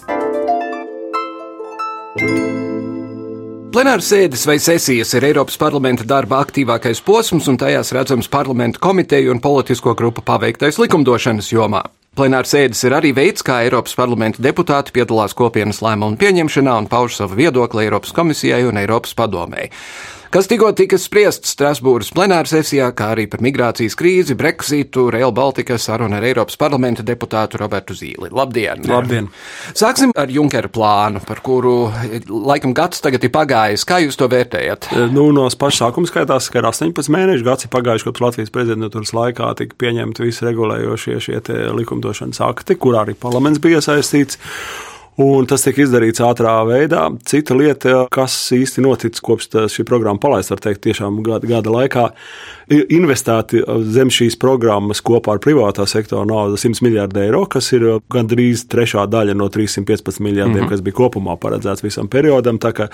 Plenāras 3.74 4.06
sēdes 4.06 4.46
vai 4.46 4.60
sesijas 4.62 5.16
ir 5.18 5.26
Eiropas 5.26 5.58
parlamenta 5.58 6.06
darba 6.06 6.44
aktīvākais 6.44 7.02
posms, 7.02 7.48
un 7.50 7.58
tajās 7.58 7.90
redzams 7.96 8.30
parlamentu 8.30 8.80
komiteju 8.80 9.34
un 9.34 9.42
politisko 9.42 9.96
grupu 9.98 10.22
paveiktais 10.22 10.78
likumdošanas 10.78 11.50
jomā. 11.50 11.82
Plenāra 12.14 12.46
sēdes 12.46 12.84
ir 12.86 12.94
arī 12.94 13.10
veids, 13.18 13.42
kā 13.42 13.64
Eiropas 13.66 13.96
parlamenta 13.98 14.44
deputāti 14.46 14.94
piedalās 14.94 15.34
kopienas 15.34 15.82
lēmumu 15.82 16.20
pieņemšanā 16.22 16.76
un 16.84 16.90
pauž 16.92 17.18
savu 17.18 17.40
viedokli 17.40 17.88
Eiropas 17.88 18.14
komisijai 18.14 18.62
un 18.70 18.78
Eiropas 18.78 19.18
padomēji 19.18 19.74
kas 20.34 20.48
tikko 20.50 20.72
tika 20.74 20.98
spriests 20.98 21.52
Strasbūras 21.54 22.10
plenāra 22.16 22.50
sesijā, 22.50 22.88
kā 22.98 23.12
arī 23.14 23.28
par 23.30 23.44
migrācijas 23.46 23.94
krīzi, 23.98 24.34
Brexitu, 24.38 25.06
Rail 25.14 25.34
Baltica 25.36 25.78
sarunu 25.78 26.18
ar 26.18 26.26
Eiropas 26.26 26.58
parlamenta 26.58 27.06
deputātu 27.06 27.60
Robertu 27.62 27.94
Zīli. 27.98 28.32
Labdien! 28.34 28.82
Labdien! 28.90 29.28
Sāksim 29.78 30.14
ar 30.18 30.32
Junkera 30.34 30.72
plānu, 30.74 31.22
par 31.28 31.44
kuru 31.46 31.76
laikam 32.30 32.74
gads 32.74 33.04
tagad 33.06 33.28
ir 33.28 33.34
pagājis. 33.36 33.86
Kā 33.86 34.00
jūs 34.02 34.18
to 34.18 34.30
vērtējat? 34.32 34.90
E, 34.96 35.04
nu, 35.14 35.28
no 35.36 35.46
paša 35.46 35.84
sākuma 35.84 36.10
skaitās, 36.10 36.50
ka 36.50 36.64
ir 36.64 36.70
18 36.72 37.14
mēneši 37.14 37.46
gads 37.46 37.68
ir 37.68 37.74
pagājuši, 37.76 38.08
kopš 38.10 38.26
Latvijas 38.26 38.54
prezidentūras 38.56 39.14
laikā 39.14 39.52
tika 39.62 39.78
pieņemti 39.86 40.26
visi 40.26 40.48
regulējošie 40.50 41.20
šie 41.28 41.44
likumdošanas 41.78 42.42
akti, 42.50 42.80
kur 42.82 42.98
arī 43.04 43.14
parlaments 43.20 43.62
bija 43.62 43.84
iesaistīts. 43.84 44.42
Un 45.22 45.46
tas 45.46 45.62
tika 45.62 45.84
izdarīts 45.84 46.22
ātrā 46.26 46.56
veidā. 46.66 47.04
Cita 47.30 47.54
lieta, 47.54 48.08
kas 48.14 48.34
īsti 48.56 48.82
noticis 48.82 49.22
kopš 49.22 49.52
šī 49.70 49.86
programma 49.86 50.18
palaista, 50.22 50.56
var 50.56 50.64
teikt, 50.64 50.82
tiešām 50.88 51.20
gada, 51.26 51.46
gada 51.50 51.70
laikā, 51.70 52.06
ir 52.74 52.88
investēti 52.98 53.62
zem 53.94 54.10
šīs 54.14 54.40
programmas 54.42 55.04
kopā 55.06 55.36
ar 55.36 55.44
privātā 55.44 55.86
sektora 55.90 56.26
naudu 56.26 56.58
100 56.58 56.82
miljardi 56.86 57.22
eiro, 57.28 57.44
kas 57.46 57.70
ir 57.78 57.86
gandrīz 58.14 58.66
trešā 58.74 59.06
daļa 59.14 59.38
no 59.38 59.52
315 59.54 60.18
miljardiem, 60.18 60.56
mm 60.56 60.66
-hmm. 60.66 60.74
kas 60.74 60.82
bija 60.82 60.98
kopumā 61.04 61.38
paredzēts 61.38 61.86
visam 61.86 62.10
periodam. 62.10 62.58
Tā 62.58 62.74
kā 62.74 62.90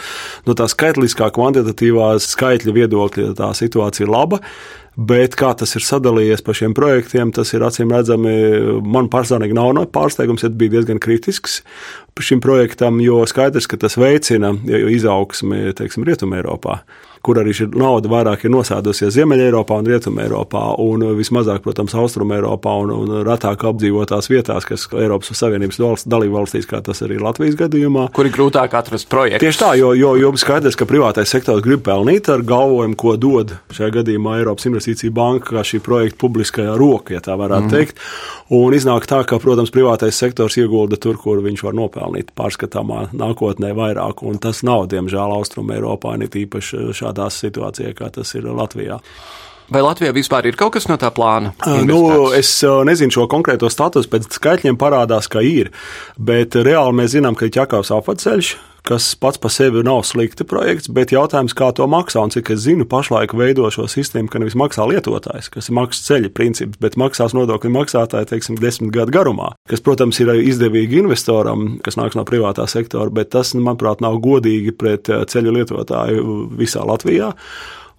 no 0.45 0.53
tā 0.59 0.67
skaitliskā, 0.67 1.31
kvantitatīvā 1.31 2.17
skaitļa 2.19 2.75
viedokļa 2.81 3.33
tā 3.39 3.53
situācija 3.55 4.07
ir 4.07 4.11
laba. 4.11 4.43
Bet 4.99 5.37
kā 5.39 5.53
tas 5.55 5.71
ir 5.77 5.83
sadalījies 5.85 6.41
pa 6.43 6.51
šiem 6.57 6.73
projektiem, 6.75 7.29
tas 7.31 7.53
ir 7.53 7.63
acīm 7.63 7.93
redzami. 7.95 8.33
Man 8.83 9.07
personīgi 9.11 9.55
nav 9.55 9.71
no 9.77 9.85
pārsteigums, 9.87 10.43
ja 10.43 10.51
bija 10.51 10.75
diezgan 10.75 10.99
kritisks 10.99 11.61
šim 12.19 12.41
projektam, 12.43 12.97
jo 12.99 13.21
skaidrs, 13.29 13.69
ka 13.71 13.77
tas 13.79 13.95
veicina 13.95 14.51
izaugsmi 14.67 15.69
Rietumē 15.71 16.41
Eiropā 16.41 16.81
kur 17.25 17.39
arī 17.41 17.53
šī 17.55 17.69
nauda 17.75 18.09
vairāk 18.11 18.45
ir 18.45 18.53
nosēdusies 18.53 19.13
Ziemeļā-Eiropā 19.17 19.79
un 19.81 19.89
Rietumē-Eiropā, 19.89 20.63
un 20.83 21.03
vismazāk, 21.17 21.61
protams, 21.65 21.95
Austrumē-Eiropā 21.99 22.75
un, 22.83 22.93
un 22.95 23.13
retāk 23.27 23.65
apdzīvotās 23.69 24.29
vietās, 24.31 24.67
kas 24.67 24.87
Eiropas 24.95 25.33
Savienības 25.39 25.81
valsts, 25.81 26.09
dalību 26.11 26.39
valstīs, 26.39 26.67
kā 26.69 26.81
tas 26.85 27.03
arī 27.05 27.19
Latvijas 27.21 27.57
gadījumā. 27.59 28.09
Kur 28.15 28.29
ir 28.29 28.35
grūtāk 28.35 28.75
atrast 28.79 29.09
projektu? 29.11 29.43
Tieši 29.45 29.61
tā, 29.61 29.73
jo, 29.79 29.91
jo, 29.97 30.15
jo 30.19 30.33
skaidrs, 30.39 30.77
ka 30.79 30.87
privātais 30.89 31.31
sektors 31.31 31.63
grib 31.65 31.83
pelnīt 31.87 32.31
ar 32.31 32.43
galvojumu, 32.47 32.97
ko 32.99 33.15
dod 33.19 33.55
šajā 33.75 33.99
gadījumā 33.99 34.39
Eiropas 34.39 34.69
Investīcija 34.69 35.13
banka, 35.15 35.53
kā 35.57 35.65
šī 35.67 35.81
projekta 35.83 36.19
publiskajā 36.23 36.77
roka, 36.79 37.17
ja 37.17 37.23
tā 37.23 37.35
varētu 37.39 37.67
mm. 37.67 37.73
teikt. 37.75 38.03
Un 38.55 38.73
iznāk 38.73 39.05
tā, 39.09 39.21
ka, 39.29 39.37
protams, 39.41 39.69
privātais 39.73 40.17
sektors 40.17 40.57
iegulda 40.57 40.97
tur, 41.01 41.19
kur 41.21 41.43
viņš 41.45 41.61
var 41.67 41.75
nopelnīt 41.77 42.31
pārskatāmā 42.37 43.09
nākotnē 43.13 43.75
vairāk, 43.77 44.23
un 44.25 44.39
tas 44.41 44.63
nav, 44.65 44.87
diemžēl, 44.89 45.35
Austrumē 45.35 45.77
Eiropā, 45.77 46.15
ne 46.17 46.29
tīpaši 46.31 46.89
šā 46.97 47.08
tādā 47.09 47.29
situācijā, 47.33 47.93
kā 47.97 48.09
tas 48.13 48.33
ir 48.37 48.49
Latvijā. 48.49 48.99
Vai 49.69 49.83
Latvijā 49.85 50.09
vispār 50.15 50.47
ir 50.49 50.57
kaut 50.57 50.73
kas 50.73 50.87
no 50.89 50.97
tā 50.97 51.11
plāna? 51.13 51.51
Nu, 51.85 52.31
es 52.33 52.55
nezinu 52.65 53.13
šo 53.13 53.27
konkrēto 53.29 53.69
statusu, 53.69 54.09
pēc 54.09 54.25
skaitļiem 54.39 54.79
parādās, 54.81 55.29
ka 55.29 55.43
ir. 55.45 55.69
Bet 56.17 56.57
reāli 56.57 56.97
mēs 56.97 57.13
zinām, 57.13 57.37
ka 57.37 57.45
ir 57.45 57.53
ķekavs 57.53 57.93
apceļš, 57.93 58.55
kas 58.87 59.11
pats 59.19 59.39
par 59.41 59.53
sevi 59.53 59.83
nav 59.85 60.03
slikti 60.07 60.45
projekts, 60.47 60.89
bet 60.93 61.13
jautājums, 61.13 61.55
kā 61.57 61.71
to 61.75 61.87
maksā. 61.89 62.23
Un 62.25 62.33
cik 62.33 62.51
es 62.55 62.63
zinu, 62.65 62.87
pašlaik 62.89 63.33
veido 63.37 63.69
šo 63.73 63.87
sistēmu, 63.91 64.31
ka 64.31 64.41
nevis 64.41 64.57
maksā 64.59 64.87
lietotājs, 64.89 65.51
kas 65.53 65.69
ir 65.69 65.77
maksas 65.79 66.05
ceļa 66.07 66.31
princips, 66.35 66.79
bet 66.81 66.97
maksās 66.99 67.35
nodokļu 67.37 67.73
maksātāji, 67.75 68.31
teiksim, 68.33 68.59
desmit 68.61 68.93
gadu 68.95 69.15
garumā. 69.15 69.53
Kas, 69.69 69.83
protams, 69.85 70.19
ir 70.23 70.33
izdevīgi 70.37 71.01
investoram, 71.03 71.77
kas 71.85 71.99
nāks 71.99 72.17
no 72.19 72.25
privātā 72.27 72.67
sektora, 72.69 73.11
bet 73.13 73.33
tas, 73.35 73.55
manuprāt, 73.57 74.03
nav 74.05 74.19
godīgi 74.23 74.75
pret 74.77 75.09
ceļu 75.09 75.59
lietotāju 75.59 76.39
visā 76.59 76.85
Latvijā. 76.87 77.33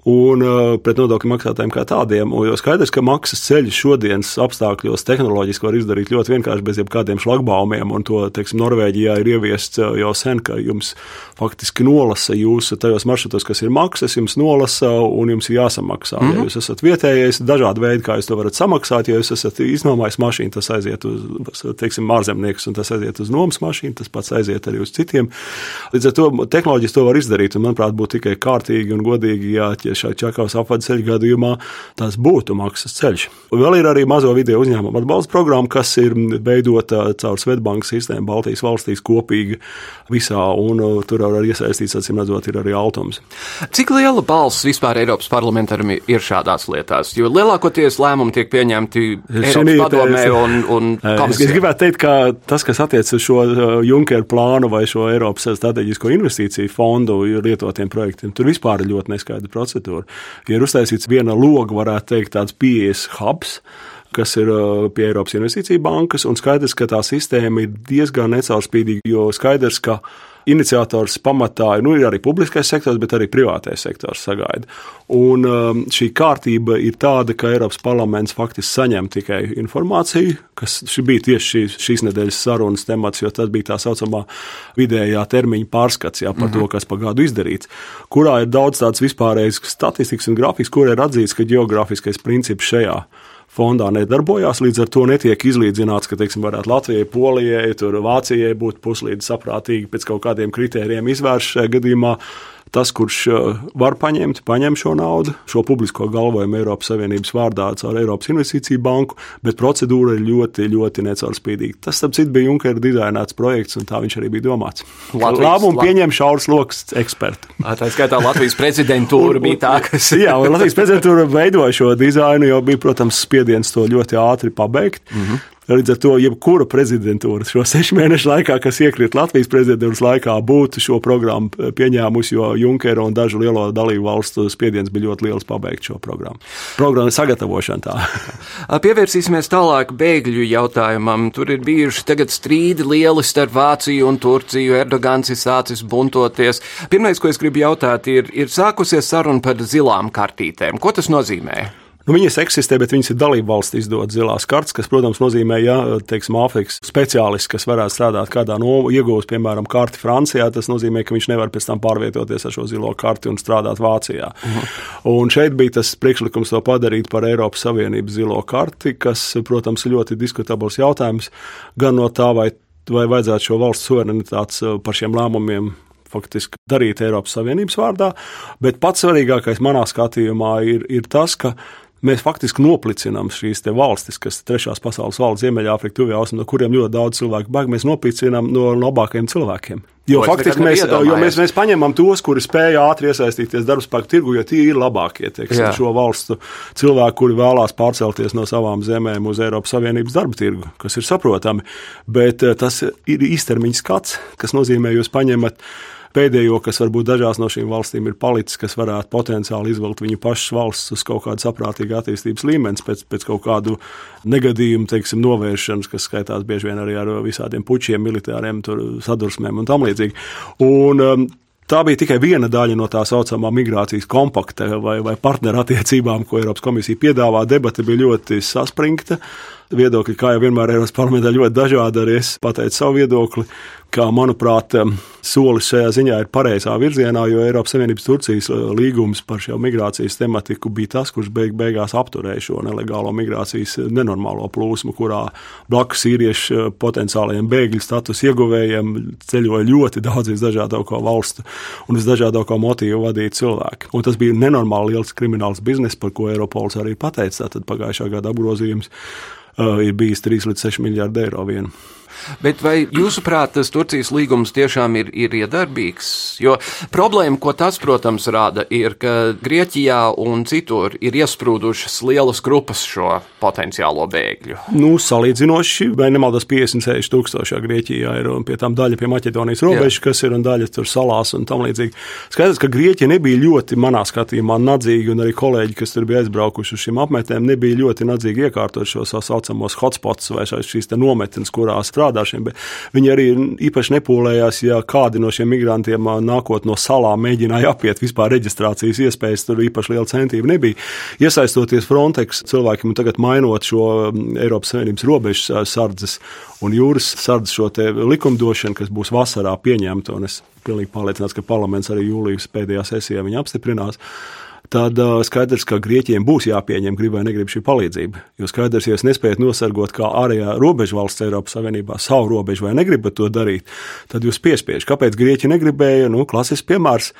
Un 0.09 0.45
uh, 0.45 0.75
pret 0.80 1.00
nodokļu 1.00 1.30
maksātājiem 1.35 1.73
kā 1.75 1.85
tādiem. 1.88 2.33
Jo 2.47 2.57
skaidrs, 2.57 2.92
ka 2.95 3.02
maksas 3.04 3.42
ceļš 3.45 3.80
šodienas 3.83 4.33
apstākļos 4.40 5.04
tehnoloģiski 5.09 5.66
var 5.66 5.76
izdarīt 5.76 6.12
ļoti 6.14 6.35
vienkārši 6.37 6.64
bez 6.64 6.80
jebkādiem 6.80 7.21
šlagbaumiem, 7.21 7.92
un 7.92 8.04
to, 8.07 8.23
teiksim, 8.33 8.61
Norvēģijā 8.62 9.19
ir 9.21 9.33
ieviests 9.35 9.80
uh, 9.83 9.92
jau 10.00 10.12
sen, 10.16 10.40
ka 10.45 10.57
jums 10.61 10.95
faktiski 11.40 11.85
nolasa 11.85 12.37
jūsu 12.37 12.78
tajos 12.80 13.07
maršrutos, 13.09 13.45
kas 13.49 13.61
ir 13.64 13.73
maksas, 13.75 14.16
jums 14.16 14.38
nolasa 14.40 14.90
un 15.04 15.35
jums 15.35 15.50
ir 15.50 15.59
jāsamaksā. 15.59 16.21
Mm 16.21 16.26
-hmm. 16.26 16.33
Ja 16.33 16.38
mhm. 16.38 16.49
jūs 16.49 16.59
esat 16.59 16.83
vietējais, 16.83 17.42
dažādi 17.45 17.80
veidi, 17.80 18.04
kā 18.04 18.16
jūs 18.16 18.28
to 18.28 18.37
varat 18.37 18.54
samaksāt. 18.54 19.09
Ja 19.09 19.16
jūs 19.16 19.33
esat 19.33 19.61
iznomājis 19.61 20.19
mašīnu, 20.19 20.50
tas 20.50 20.71
aiziet 20.71 21.04
uz, 21.04 21.21
teiksim, 21.76 22.11
ārzemnieks, 22.11 22.69
un 22.69 22.75
tas 22.75 22.90
aiziet 22.90 23.21
uz 23.21 23.30
nomas 23.30 23.61
mašīnu, 23.61 23.95
tas 23.95 24.09
pats 24.09 24.33
aiziet 24.33 24.66
arī 24.66 24.80
uz 24.80 24.90
citiem. 24.90 25.28
Līdz 25.92 26.07
ar 26.07 26.12
to 26.12 26.47
tehnoloģijas 26.47 26.92
to 26.92 27.04
var 27.04 27.16
izdarīt, 27.16 27.57
un, 27.57 27.62
manuprāt, 27.62 27.92
būtu 27.92 28.19
tikai 28.19 28.37
kārtīgi 28.37 28.92
un 28.92 29.04
godīgi, 29.04 29.52
ja 29.52 29.75
šai 29.99 30.15
Čakavas 30.19 30.57
apvades 30.59 30.89
ceļa 30.91 31.07
gadījumā 31.15 31.53
tas 31.99 32.19
būtu 32.21 32.57
maksas 32.59 32.97
ceļš. 32.99 33.27
Vēl 33.55 33.81
ir 33.81 33.89
arī 33.91 34.07
mazo 34.09 34.33
video 34.37 34.61
uzņēmumu 34.63 35.01
atbalsta 35.03 35.33
programma, 35.33 35.71
kas 35.71 35.93
ir 36.03 36.15
veidota 36.45 37.11
caur 37.21 37.41
Svetbanku 37.41 37.89
sistēmu 37.89 38.29
Baltijas 38.29 38.63
valstīs 38.65 39.03
kopīgi 39.05 39.59
visā, 40.11 40.41
un 40.59 40.83
uh, 40.83 41.01
tur 41.07 41.25
var 41.27 41.47
iesaistīts, 41.47 41.97
acīm 41.99 42.21
redzot, 42.21 42.49
ir 42.51 42.61
arī 42.61 42.75
automs. 42.77 43.21
Cik 43.75 43.93
liela 43.95 44.23
balss 44.27 44.65
vispār 44.67 45.01
Eiropas 45.03 45.31
parlamentam 45.33 45.93
ir 45.95 46.25
šādās 46.25 46.67
lietās? 46.71 47.15
Jo 47.19 47.31
lielākoties 47.31 47.99
lēmumi 48.03 48.35
tiek 48.37 48.51
pieņemti 48.53 49.05
Eiropas 49.41 49.83
padomē 49.85 50.25
un, 50.35 50.57
un 50.67 50.91
komisijā. 51.21 51.49
Es 51.49 51.55
gribētu 51.55 51.85
teikt, 51.85 52.01
ka 52.03 52.15
tas, 52.51 52.67
kas 52.67 52.83
attiecas 52.83 53.17
uz 53.17 53.25
šo 53.25 53.41
uh, 53.45 53.77
Junkera 53.87 54.27
plānu 54.27 54.71
vai 54.73 54.85
šo 54.91 55.09
Eiropas 55.13 55.49
strateģisko 55.59 56.13
investīciju 56.17 56.71
fondu 56.73 57.21
lietotiem 57.45 57.91
projektiem, 57.93 58.35
tur 58.37 58.51
vispār 58.51 58.85
ir 58.85 58.93
ļoti 58.95 59.15
neskaidra 59.15 59.51
procedūra. 59.53 59.80
Ja 60.49 60.59
ir 60.59 60.67
uztaisīts 60.67 61.09
viena 61.11 61.37
loga, 61.37 61.75
varētu 61.77 62.15
teikt, 62.15 62.35
tāds 62.37 62.57
pieejas 62.57 63.07
hubs, 63.19 63.61
kas 64.17 64.35
ir 64.41 64.51
uh, 64.51 64.89
pie 64.95 65.09
Eiropas 65.09 65.37
Investīcija 65.39 65.83
bankas, 65.83 66.27
un 66.27 66.39
skaidrs, 66.39 66.75
ka 66.75 66.89
tā 66.91 67.03
sistēma 67.07 67.65
ir 67.65 67.77
diezgan 67.89 68.35
necaurspīdīga, 68.35 69.07
jo 69.07 69.29
skaidrs, 69.35 69.79
ka 69.85 70.01
iniciators 70.47 71.19
pamatā 71.23 71.75
nu, 71.85 71.95
ir 71.99 72.07
arī 72.09 72.21
publiskais 72.23 72.69
sektors, 72.71 72.99
bet 73.01 73.15
arī 73.17 73.29
privātais 73.31 73.83
sektors 73.85 74.23
sagaida. 74.25 74.69
Un 75.13 75.47
um, 75.49 75.83
šī 75.91 76.11
kārtība 76.17 76.79
ir 76.81 76.97
tāda, 77.03 77.35
ka 77.35 77.51
Eiropas 77.51 77.81
parlaments 77.83 78.35
faktiski 78.37 78.69
saņem 78.71 79.11
tikai 79.13 79.41
informāciju, 79.61 80.37
kas 80.61 80.79
bija 81.07 81.25
tieši 81.31 81.51
šīs, 81.51 81.79
šīs 81.83 82.05
nedēļas 82.09 82.43
sarunas 82.47 82.87
temats, 82.89 83.23
jo 83.25 83.31
tas 83.35 83.51
bija 83.53 83.73
tā 83.73 83.81
saucamā 83.83 84.23
vidējā 84.79 85.25
termiņa 85.33 85.71
pārskats 85.73 86.25
jā, 86.25 86.33
par 86.33 86.49
-hmm. 86.49 86.53
to, 86.53 86.65
mhm. 86.65 86.73
kas 86.77 86.87
pa 86.87 87.01
gadu 87.01 87.27
izdarīts, 87.27 87.69
kurā 88.09 88.43
ir 88.43 88.53
daudz 88.53 88.81
tādas 88.85 89.03
vispārējas 89.03 89.61
statistikas 89.65 90.29
un 90.29 90.39
grafikas, 90.39 90.71
kur 90.71 90.89
ir 90.89 91.01
atzīts, 91.01 91.35
ka 91.35 91.45
geogrāfiskais 91.45 92.23
princips 92.23 92.71
šajā 92.71 93.05
fondā 93.50 93.90
nedarbojās. 93.95 94.62
Līdz 94.64 94.85
ar 94.85 94.92
to 94.95 95.04
netiek 95.11 95.45
izlīdzināts, 95.50 96.11
ka 96.11 96.19
teiksim, 96.21 96.45
varētu 96.47 96.71
Latvijai, 96.71 97.09
Polijai, 97.11 97.75
Vācijai 98.04 98.54
būt 98.59 98.80
puslīdz 98.85 99.26
saprātīgi 99.33 99.90
pēc 99.90 100.07
kaut 100.09 100.25
kādiem 100.28 100.54
kritērijiem 100.54 101.11
izvērst 101.11 101.57
šajā 101.57 101.75
gadījumā 101.76 102.16
tas, 102.75 102.93
kurš 102.97 103.21
var 103.79 103.97
paņemt, 104.00 104.43
paņem 104.47 104.77
šo 104.79 104.95
naudu, 104.99 105.35
šo 105.50 105.62
publisko 105.67 106.09
galvojumu 106.12 106.61
Eiropas 106.61 106.91
Savienības 106.93 107.35
vārdā 107.37 107.69
caur 107.81 107.99
Eiropas 108.00 108.31
Investīciju 108.33 108.81
banku, 108.83 109.19
bet 109.47 109.59
procedūra 109.61 110.17
ir 110.17 110.25
ļoti, 110.27 110.69
ļoti 110.73 111.05
necaurspīdīga. 111.09 111.81
Tas, 111.87 112.00
starp 112.00 112.17
citu, 112.19 112.33
bija 112.35 112.49
Junkera 112.49 112.83
dizainēts 112.83 113.37
projekts, 113.39 113.79
un 113.81 113.89
tā 113.89 114.00
viņš 114.05 114.19
arī 114.21 114.33
bija 114.37 114.49
domāts. 114.50 114.87
Lēmumu 115.15 115.81
pieņem 115.81 116.15
šaurs 116.15 116.49
lokus 116.50 116.85
eksperti. 116.99 117.55
Tā 117.61 117.91
skaitā 117.93 118.21
Latvijas 118.23 118.59
prezidentūra 118.59 119.43
bija 119.43 119.62
tā, 119.67 119.77
kas. 119.87 120.12
Jā, 120.21 120.37
Latvijas 120.41 120.79
prezidentūra 120.79 121.27
veidoja 121.31 121.77
šo 121.77 121.95
dizainu, 121.99 122.49
jo 122.50 122.61
bija, 122.67 122.81
protams, 122.83 123.23
spiediens 123.27 123.75
to 123.75 123.87
ļoti 123.91 124.19
ātri 124.21 124.55
pabeigt. 124.55 125.03
Mm 125.11 125.25
-hmm. 125.27 125.49
Līdz 125.71 125.93
ar 125.93 125.99
to, 126.03 126.12
jebkura 126.19 126.65
prezidentūra 126.67 127.47
šo 127.47 127.62
sešu 127.62 127.95
mēnešu 127.95 128.27
laikā, 128.27 128.57
kas 128.62 128.81
iekrīt 128.83 129.15
Latvijas 129.15 129.47
prezidentūras 129.53 130.00
laikā, 130.03 130.33
būtu 130.43 130.83
šo 130.83 130.97
programmu 131.05 131.71
pieņēmusi, 131.79 132.33
jo 132.35 132.49
Junkera 132.59 133.05
un 133.07 133.15
dažu 133.15 133.39
lielo 133.39 133.69
dalību 133.75 134.03
valstu 134.03 134.49
spiediens 134.50 134.91
bija 134.91 135.07
ļoti 135.07 135.29
liels 135.29 135.47
pabeigt 135.47 135.87
šo 135.87 136.00
programmu. 136.03 136.43
Programmas 136.75 137.15
sagatavošana 137.21 137.85
tā. 137.87 137.95
Pievērsīsimies 138.85 139.50
tālāk 139.53 139.95
bēgļu 139.95 140.49
jautājumam. 140.50 141.29
Tur 141.37 141.53
ir 141.55 141.62
bijuši 141.62 142.03
tagad 142.09 142.35
strīdi 142.35 142.89
lieli 142.91 143.23
starp 143.23 143.55
Vāciju 143.55 144.09
un 144.11 144.19
Turciju. 144.19 144.75
Erdogans 144.81 145.31
ir 145.31 145.39
sācis 145.39 145.85
buntoties. 145.87 146.59
Pirmais, 146.91 147.23
ko 147.23 147.31
es 147.31 147.39
gribu 147.39 147.62
jautāt, 147.62 148.11
ir, 148.11 148.33
ir 148.35 148.50
sākusies 148.50 149.06
saruna 149.15 149.39
par 149.45 149.63
zilām 149.63 150.11
kartītēm. 150.11 150.83
Ko 150.83 150.91
tas 150.99 151.13
nozīmē? 151.15 151.69
Nu, 152.06 152.15
viņas 152.17 152.39
eksistē, 152.41 152.78
bet 152.80 152.95
viņas 152.95 153.13
ir 153.13 153.19
dalību 153.21 153.50
valsts 153.50 153.76
izdod 153.76 154.13
zilās 154.15 154.47
kartes, 154.49 154.73
kas, 154.76 154.89
protams, 154.89 155.21
nozīmē, 155.21 155.58
ja 155.60 155.76
teiksim, 156.08 156.39
Āfrikas 156.41 156.78
speciālists, 156.86 157.50
kas 157.52 157.67
varētu 157.69 157.93
strādāt 157.93 158.32
kādā 158.32 158.56
no 158.60 158.78
iegūst, 158.89 159.28
piemēram, 159.28 159.69
karti 159.71 160.00
Francijā, 160.00 160.47
tas 160.54 160.71
nozīmē, 160.73 161.04
ka 161.04 161.15
viņš 161.17 161.28
nevar 161.32 161.52
pēc 161.52 161.69
tam 161.69 161.82
pārvietoties 161.84 162.49
ar 162.49 162.56
šo 162.56 162.65
zilo 162.71 162.95
karti 162.99 163.28
un 163.28 163.36
strādāt 163.41 163.82
Vācijā. 163.84 164.30
Mhm. 164.32 164.71
Un 165.13 165.32
šeit 165.32 165.58
bija 165.58 165.76
tas 165.80 165.93
priekšlikums 166.00 166.54
to 166.54 166.63
padarīt 166.65 167.10
par 167.13 167.28
Eiropas 167.28 167.67
Savienības 167.67 168.17
zilo 168.17 168.41
karti, 168.49 168.95
kas, 168.97 169.36
protams, 169.45 169.84
ir 169.84 169.99
ļoti 169.99 170.17
diskutabls 170.17 170.80
jautājums 170.80 171.28
gan 171.76 172.00
no 172.00 172.08
tā, 172.08 172.32
vai, 172.36 172.49
vai 172.89 173.04
vajadzētu 173.13 173.50
šo 173.50 173.60
valsts 173.60 173.91
suverenitātes 173.91 174.65
uh, 174.65 174.80
par 174.80 174.97
šiem 174.97 175.15
lēmumiem 175.17 175.75
faktiski 176.10 176.58
darīt 176.71 177.04
Eiropas 177.04 177.36
Savienības 177.36 177.78
vārdā, 177.78 178.10
bet 178.63 178.80
pats 178.82 179.04
svarīgākais 179.04 179.63
manā 179.63 179.84
skatījumā 179.86 180.56
ir, 180.67 180.89
ir 180.91 181.06
tas, 181.10 181.36
ka 181.39 181.54
mēs 182.06 182.25
faktiski 182.25 182.65
noplicinām 182.65 183.30
šīs 183.34 183.65
valstis, 183.76 184.19
kas 184.21 184.41
ir 184.41 184.50
trešās 184.50 184.82
pasaules 184.82 185.21
valsts, 185.21 185.45
Ziemeļāfrika, 185.45 185.97
Tuvijā 185.97 186.19
Austrumā, 186.21 186.43
no 186.43 186.49
kuriem 186.49 186.75
ļoti 186.76 186.95
daudz 186.97 187.21
cilvēku 187.21 187.52
bēg. 187.52 187.73
Mēs 187.73 187.86
noplicinām 187.89 188.50
no 188.54 188.71
labākajiem 188.78 189.28
cilvēkiem. 189.30 189.82
Jo 190.10 190.23
Ko 190.25 190.32
faktiski 190.32 190.65
mēs, 190.65 190.80
jo 191.06 191.17
mēs, 191.21 191.36
mēs 191.39 191.52
paņemam 191.54 191.93
tos, 191.95 192.23
kuri 192.25 192.43
spēja 192.43 192.82
ātri 192.91 193.10
iesaistīties 193.13 193.67
darbspēku 193.69 194.10
tirgu, 194.10 194.34
jo 194.39 194.45
tie 194.49 194.65
ir 194.65 194.80
labākie 194.80 195.30
teiksim, 195.34 195.69
šo 195.76 195.93
valstu 195.95 196.41
cilvēki, 196.80 197.17
kuri 197.21 197.36
vēlās 197.39 197.76
pārcelties 197.78 198.34
no 198.34 198.47
savām 198.49 198.82
zemēm 198.86 199.28
uz 199.30 199.43
Eiropas 199.45 199.76
Savienības 199.76 200.17
darba 200.17 200.41
tirgu, 200.41 200.73
kas 200.82 200.99
ir 200.99 201.06
saprotami. 201.06 201.63
Bet 202.10 202.43
eh, 202.43 202.56
tas 202.58 202.82
ir 202.82 203.26
īstermiņa 203.28 203.82
skats, 203.82 204.19
kas 204.41 204.56
nozīmē, 204.56 204.97
jūs 204.97 205.13
paņemat 205.15 205.60
pēdējo, 206.17 206.59
kas 206.65 206.81
varbūt 206.83 207.09
dažās 207.09 207.41
no 207.41 207.49
šīm 207.53 207.71
valstīm 207.71 208.09
ir 208.11 208.17
palicis, 208.21 208.59
kas 208.61 208.77
varētu 208.79 209.11
potenciāli 209.13 209.75
izvilkt 209.75 210.03
viņu 210.05 210.21
pašas 210.23 210.55
valsts 210.57 210.95
uz 210.97 211.05
kaut 211.07 211.25
kādu 211.27 211.45
saprātīgu 211.45 211.99
attīstības 211.99 212.47
līmeni, 212.51 212.87
pēc, 212.87 213.05
pēc 213.11 213.27
kaut 213.29 213.45
kādu 213.47 213.77
negadījumu, 214.31 214.89
teiksim, 214.91 215.23
novēršanas, 215.25 215.91
kas 215.91 216.09
skaitās 216.09 216.47
bieži 216.49 216.71
vien 216.71 216.81
arī 216.83 216.97
ar 217.01 217.13
visādiem 217.25 217.67
pučiem, 217.67 218.03
militāriem 218.03 218.63
sadursmēm 219.07 219.63
un 219.63 219.71
tam 219.71 219.87
līdzīgi. 219.89 220.19
Un, 220.67 221.07
um, 221.07 221.31
Tā 221.71 221.85
bija 221.87 222.01
tikai 222.01 222.17
viena 222.19 222.49
daļa 222.51 222.75
no 222.75 222.89
tā 222.91 223.05
saucamā 223.07 223.53
migrācijas 223.55 224.09
kompakta 224.11 224.67
vai, 224.83 224.97
vai 225.07 225.13
partnerattiecībām, 225.15 226.25
ko 226.27 226.41
Eiropas 226.41 226.65
komisija 226.65 226.99
piedāvā. 226.99 227.45
Debata 227.47 227.85
bija 227.87 228.01
ļoti 228.01 228.41
saspringta 228.43 229.21
viedokļi, 229.76 230.17
kā 230.19 230.35
jau 230.35 230.43
vienmēr 230.43 230.75
Eiropas 230.75 230.95
parlamentā, 230.95 231.30
ļoti 231.35 231.54
dažādi. 231.54 232.02
Arī 232.02 232.17
es 232.19 232.35
pateicu 232.43 232.75
savu 232.75 232.99
viedokli, 232.99 233.45
kā, 233.95 234.06
manuprāt, 234.15 234.75
solis 235.26 235.69
šajā 235.71 235.91
ziņā 235.95 236.19
ir 236.23 236.28
pareizā 236.33 236.75
virzienā, 236.80 237.25
jo 237.30 237.43
Eiropas 237.45 237.75
Savienības 237.75 238.06
Turcijas 238.06 238.49
uh, 238.50 238.71
līgums 238.76 239.23
par 239.26 239.43
šo 239.43 239.59
migrācijas 239.63 240.19
tematiku 240.21 240.71
bija 240.75 240.95
tas, 240.97 241.13
kurš 241.15 241.30
beig 241.35 241.54
beigās 241.59 241.95
apturēja 241.99 242.43
šo 242.49 242.63
nelegālo 242.67 243.13
migrācijas 243.17 243.76
uh, 243.83 243.89
nenormālo 243.95 244.49
plūsmu, 244.54 244.95
kurā 244.99 245.25
blakus 245.71 246.04
sīriešu 246.06 246.56
uh, 246.56 246.71
potenciālajiem 246.83 247.50
bēgļu 247.50 247.83
status 247.85 248.23
ieguvējiem 248.26 248.95
ceļoja 249.30 249.69
ļoti 249.71 250.04
daudz 250.06 250.33
visdažādāko 250.35 251.02
valstu 251.06 251.47
un 251.89 251.99
visdažādāko 251.99 252.59
motīvu 252.63 253.04
vadīt 253.06 253.39
cilvēki. 253.39 253.93
Un 253.95 254.06
tas 254.06 254.19
bija 254.21 254.39
nenormāli 254.39 254.97
liels 254.97 255.15
krimināls 255.17 255.63
bizness, 255.67 255.99
par 255.99 256.15
ko 256.15 256.30
Eiropols 256.33 256.78
arī 256.80 256.97
pateica. 256.99 257.50
Pagājušā 257.71 258.09
gada 258.13 258.30
apgrozījums 258.33 258.89
ir 259.85 259.97
bijis 259.99 260.23
3 260.25 260.51
līdz 260.51 260.67
6 260.69 260.83
miljardi 260.85 261.25
eiro 261.27 261.45
vienu. 261.49 261.73
Bet 262.45 262.63
vai 262.65 262.85
jūsuprāt, 262.85 263.54
tas 263.56 263.73
Turcijas 263.73 264.13
līgums 264.15 264.54
tiešām 264.56 264.99
ir, 265.00 265.11
ir 265.15 265.35
iedarbīgs? 265.43 266.11
Jo 266.43 266.56
problēma, 266.93 267.39
ko 267.41 267.54
tas, 267.56 267.78
protams, 267.83 268.28
rada, 268.33 268.65
ir, 268.71 268.97
ka 269.00 269.33
Grieķijā 269.41 270.00
un 270.21 270.45
citur 270.49 270.97
ir 271.00 271.17
iesprūdušas 271.21 272.00
lielas 272.09 272.43
grupas 272.45 272.83
šo 272.87 273.19
potenciālo 273.41 274.06
bēgļu. 274.11 274.59
Nu, 274.76 274.95
salīdzinoši, 275.00 275.91
vai 275.99 276.11
nemaldos, 276.15 276.47
56 276.50 277.13
tūkstoši 277.13 277.61
Grieķijā 277.65 278.17
ir 278.21 278.30
un 278.33 278.45
pie 278.47 278.59
tam 278.61 278.76
daļa 278.78 278.99
pie 279.00 279.11
Maķedonijas 279.11 279.65
robežas, 279.67 280.00
kas 280.02 280.23
ir 280.26 280.35
un 280.37 280.45
daļa 280.45 280.71
tur 280.75 280.89
salās 280.89 281.35
un 281.37 281.47
tam 281.49 281.65
līdzīgi. 281.67 281.95
Skaidrs, 282.33 282.61
ka 282.61 282.71
Grieķija 282.73 283.11
nebija 283.11 283.41
ļoti 283.41 283.78
manā 283.80 284.02
skatījumā 284.09 284.59
nadzīgi, 284.63 285.13
un 285.15 285.25
arī 285.25 285.35
kolēģi, 285.37 285.76
kas 285.78 285.95
tur 285.95 286.06
bija 286.09 286.25
aizbraukuši 286.25 286.76
uz 286.76 286.85
šīm 286.87 287.00
apmetnēm, 287.04 287.49
nebija 287.52 287.78
ļoti 287.80 288.09
nadzīgi 288.09 288.49
iekārtot 288.49 288.89
šos 288.89 289.15
tā 289.15 289.23
saucamos 289.25 289.76
hotspots 289.80 290.33
vai 290.35 290.47
šīs 290.49 290.91
nometnes, 290.97 291.52
kurās 291.54 291.91
strādā 291.93 292.10
strādāšiem, 292.11 292.45
bet 292.45 292.59
viņi 292.97 293.13
arī 293.13 293.27
īpaši 293.69 293.97
nepūlējās, 293.97 294.63
ja 294.67 294.81
kādi 294.83 295.23
no 295.23 295.31
šiem 295.31 295.51
migrantiem 295.55 296.09
nākot 296.25 296.67
no 296.69 296.77
salām 296.77 297.23
mēģināja 297.25 297.73
apiet 297.75 298.03
vispār 298.03 298.35
reģistrācijas 298.35 299.01
iespējas, 299.07 299.47
tur 299.47 299.63
īpaši 299.65 299.95
liela 299.95 300.07
centība 300.11 300.53
nebija. 300.53 300.79
Iesaistoties 301.23 301.89
Frontex 301.89 302.45
cilvēkiem 302.51 302.91
un 302.91 302.99
tagad 302.99 303.21
mainot 303.23 303.67
šo 303.67 304.11
Eiropas 304.41 304.75
Savienības 304.75 305.07
robežu 305.09 305.65
sardzes 305.65 306.19
un 306.65 306.75
jūras 306.77 307.07
sardzes 307.21 307.57
šo 307.57 307.71
likumdošanu, 308.11 308.77
kas 308.77 308.93
būs 308.93 309.13
vasarā 309.15 309.55
pieņemta, 309.63 310.15
un 310.17 310.29
es 310.29 310.41
pilnīgi 310.67 310.93
pārliecināts, 310.93 311.37
ka 311.37 311.47
parlaments 311.47 311.91
arī 311.93 312.11
jūlijas 312.11 312.51
pēdējā 312.53 312.85
sesijā 312.93 313.25
viņu 313.25 313.41
apstiprinās 313.41 314.01
tad 314.71 314.99
skaidrs, 315.26 315.67
ka 315.67 315.80
Grieķiem 315.83 316.25
būs 316.26 316.47
jāpieņem, 316.50 316.97
grib 316.99 317.17
vai 317.17 317.25
negrib 317.26 317.50
šī 317.50 317.63
palīdzība. 317.67 318.23
Jo 318.39 318.50
skaidrs, 318.50 318.87
ja 318.87 318.95
jūs 318.95 319.06
nespējat 319.09 319.43
nosargot 319.43 319.95
kā 319.97 320.06
ārējā 320.23 320.54
robeža 320.63 320.99
valsts 320.99 321.26
Eiropas 321.26 321.56
Savienībā 321.56 321.99
savu 322.02 322.30
robežu 322.37 322.69
vai 322.69 322.76
negribat 322.78 323.19
to 323.19 323.28
darīt, 323.33 323.67
tad 324.13 324.26
jūs 324.26 324.39
piespiež. 324.43 324.87
Kāpēc 324.89 325.19
Grieķi 325.19 325.50
negribēja? 325.50 326.11
Nu, 326.13 326.23
klasisks 326.30 326.69
piemērs 326.71 327.13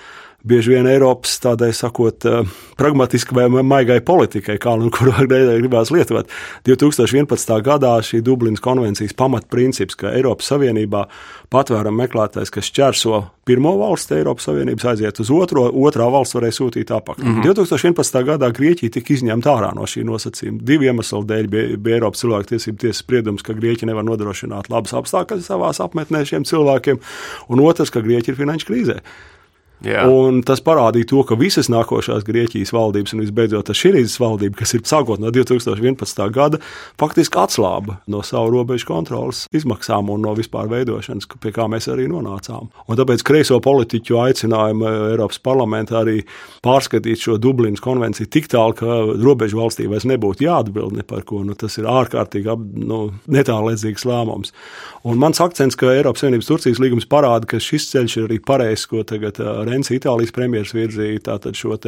bieži 0.44 0.74
vien 0.74 0.87
Eiropas 0.88 1.37
tādai 1.42 1.72
sakot, 1.76 2.24
eh, 2.24 2.46
pragmatiskai 2.76 3.48
vai 3.50 3.62
maigai 3.62 4.00
politikai, 4.00 4.57
kā 4.59 4.76
nu 4.81 4.90
kurā 4.90 5.26
reizē 5.26 5.59
gribās 5.61 5.90
lietot. 5.92 6.29
2011. 6.64 7.61
gadā 7.61 7.96
šī 8.00 8.22
Dublinas 8.24 8.61
konvencijas 8.61 9.12
pamatprincips, 9.12 9.96
ka 9.96 10.14
Eiropas 10.14 10.48
Savienībā 10.50 11.07
patvērumu 11.50 12.07
meklētājs, 12.07 12.50
kas 12.50 12.70
šķērso 12.70 13.24
pirmo 13.44 13.74
valsti 13.79 14.14
Eiropas 14.20 14.46
Savienības, 14.48 14.87
aiziet 14.92 15.20
uz 15.20 15.31
otro, 15.35 15.66
otrā 15.70 16.07
valsts 16.12 16.37
varēja 16.38 16.57
sūtīt 16.57 16.92
atpakaļ. 16.94 17.24
Mm 17.24 17.40
-hmm. 17.40 17.42
2011. 17.42 18.22
gadā 18.24 18.53
Grieķija 18.53 18.90
tika 18.96 19.14
izņemta 19.14 19.50
ārā 19.57 19.74
no 19.74 19.83
šī 19.83 20.05
nosacījuma. 20.07 20.62
Divu 20.62 20.88
iemeslu 20.88 21.24
dēļ 21.24 21.48
bija, 21.48 21.76
bija 21.76 21.96
Eiropas 21.96 22.22
cilvēktiesību 22.24 22.79
tiesas 22.79 23.03
spriedums, 23.03 23.42
ka 23.42 23.53
Grieķija 23.53 23.90
nevar 23.90 24.05
nodrošināt 24.05 24.70
labas 24.70 24.94
apstākļus 24.94 25.50
savās 25.50 25.81
apmetnēs 25.81 26.29
šiem 26.29 26.44
cilvēkiem, 26.44 27.00
un 27.48 27.61
otrs, 27.61 27.90
ka 27.90 28.00
Grieķija 28.00 28.35
ir 28.35 28.40
finanšu 28.40 28.66
krīzē. 28.70 29.00
Jā. 29.86 30.04
Un 30.12 30.42
tas 30.44 30.60
parādīja 30.60 31.08
to, 31.08 31.22
ka 31.24 31.38
visas 31.40 31.70
nākošās 31.72 32.24
Grieķijas 32.26 32.72
valdības, 32.76 33.14
un 33.16 33.22
visbeidzot 33.24 33.70
Šīrijas 33.72 34.18
valdība, 34.20 34.58
kas 34.60 34.74
ir 34.76 34.82
sākot 34.84 35.22
no 35.22 35.30
2011. 35.32 36.20
gada, 36.34 36.60
faktiski 37.00 37.38
atslāba 37.40 37.96
no 38.10 38.20
savu 38.26 38.50
robežu 38.52 38.90
kontrolas 38.90 39.46
izmaksām 39.56 40.10
un 40.12 40.20
no 40.26 40.34
vispār 40.36 40.68
veidošanas, 40.68 41.28
pie 41.40 41.52
kā 41.56 41.64
mēs 41.70 41.88
arī 41.92 42.08
nonācām. 42.12 42.68
Un 42.90 42.98
tāpēc 43.00 43.24
kreiso 43.24 43.56
politiķu 43.64 44.18
aicinājumu 44.20 44.90
Eiropas 45.14 45.40
parlamentā 45.40 46.02
arī 46.02 46.18
pārskatīt 46.66 47.24
šo 47.24 47.38
Dublinas 47.40 47.80
konvenciju 47.84 48.28
tik 48.28 48.50
tālu, 48.52 48.76
ka 48.76 49.00
robežu 49.16 49.62
valstī 49.62 49.88
vairs 49.88 50.08
nebūtu 50.10 50.44
jāatbild 50.44 50.98
ne 50.98 51.06
par 51.08 51.24
ko. 51.28 51.40
Nu, 51.46 51.56
tas 51.56 51.78
ir 51.80 51.88
ārkārtīgi 51.88 52.58
nu, 52.84 53.00
netālredzīgs 53.32 54.04
lēmums. 54.08 54.52
Un 55.08 55.16
mans 55.22 55.40
akcents, 55.40 55.78
ka 55.80 55.94
Eiropas 55.94 56.20
Savienības 56.20 56.50
Turcijas 56.50 56.82
līgums 56.82 57.08
parāda, 57.08 57.48
ka 57.48 57.62
šis 57.62 57.88
ceļš 57.94 58.18
ir 58.18 58.28
arī 58.28 58.40
pareizs, 58.44 58.84
ko 58.90 59.00
tagad 59.08 59.40
Renzi, 59.70 59.96
Itālijas 59.98 60.35
premjerministrs 60.37 60.76
virzīja 60.76 61.26
tātad 61.33 61.59
šo 61.59 61.78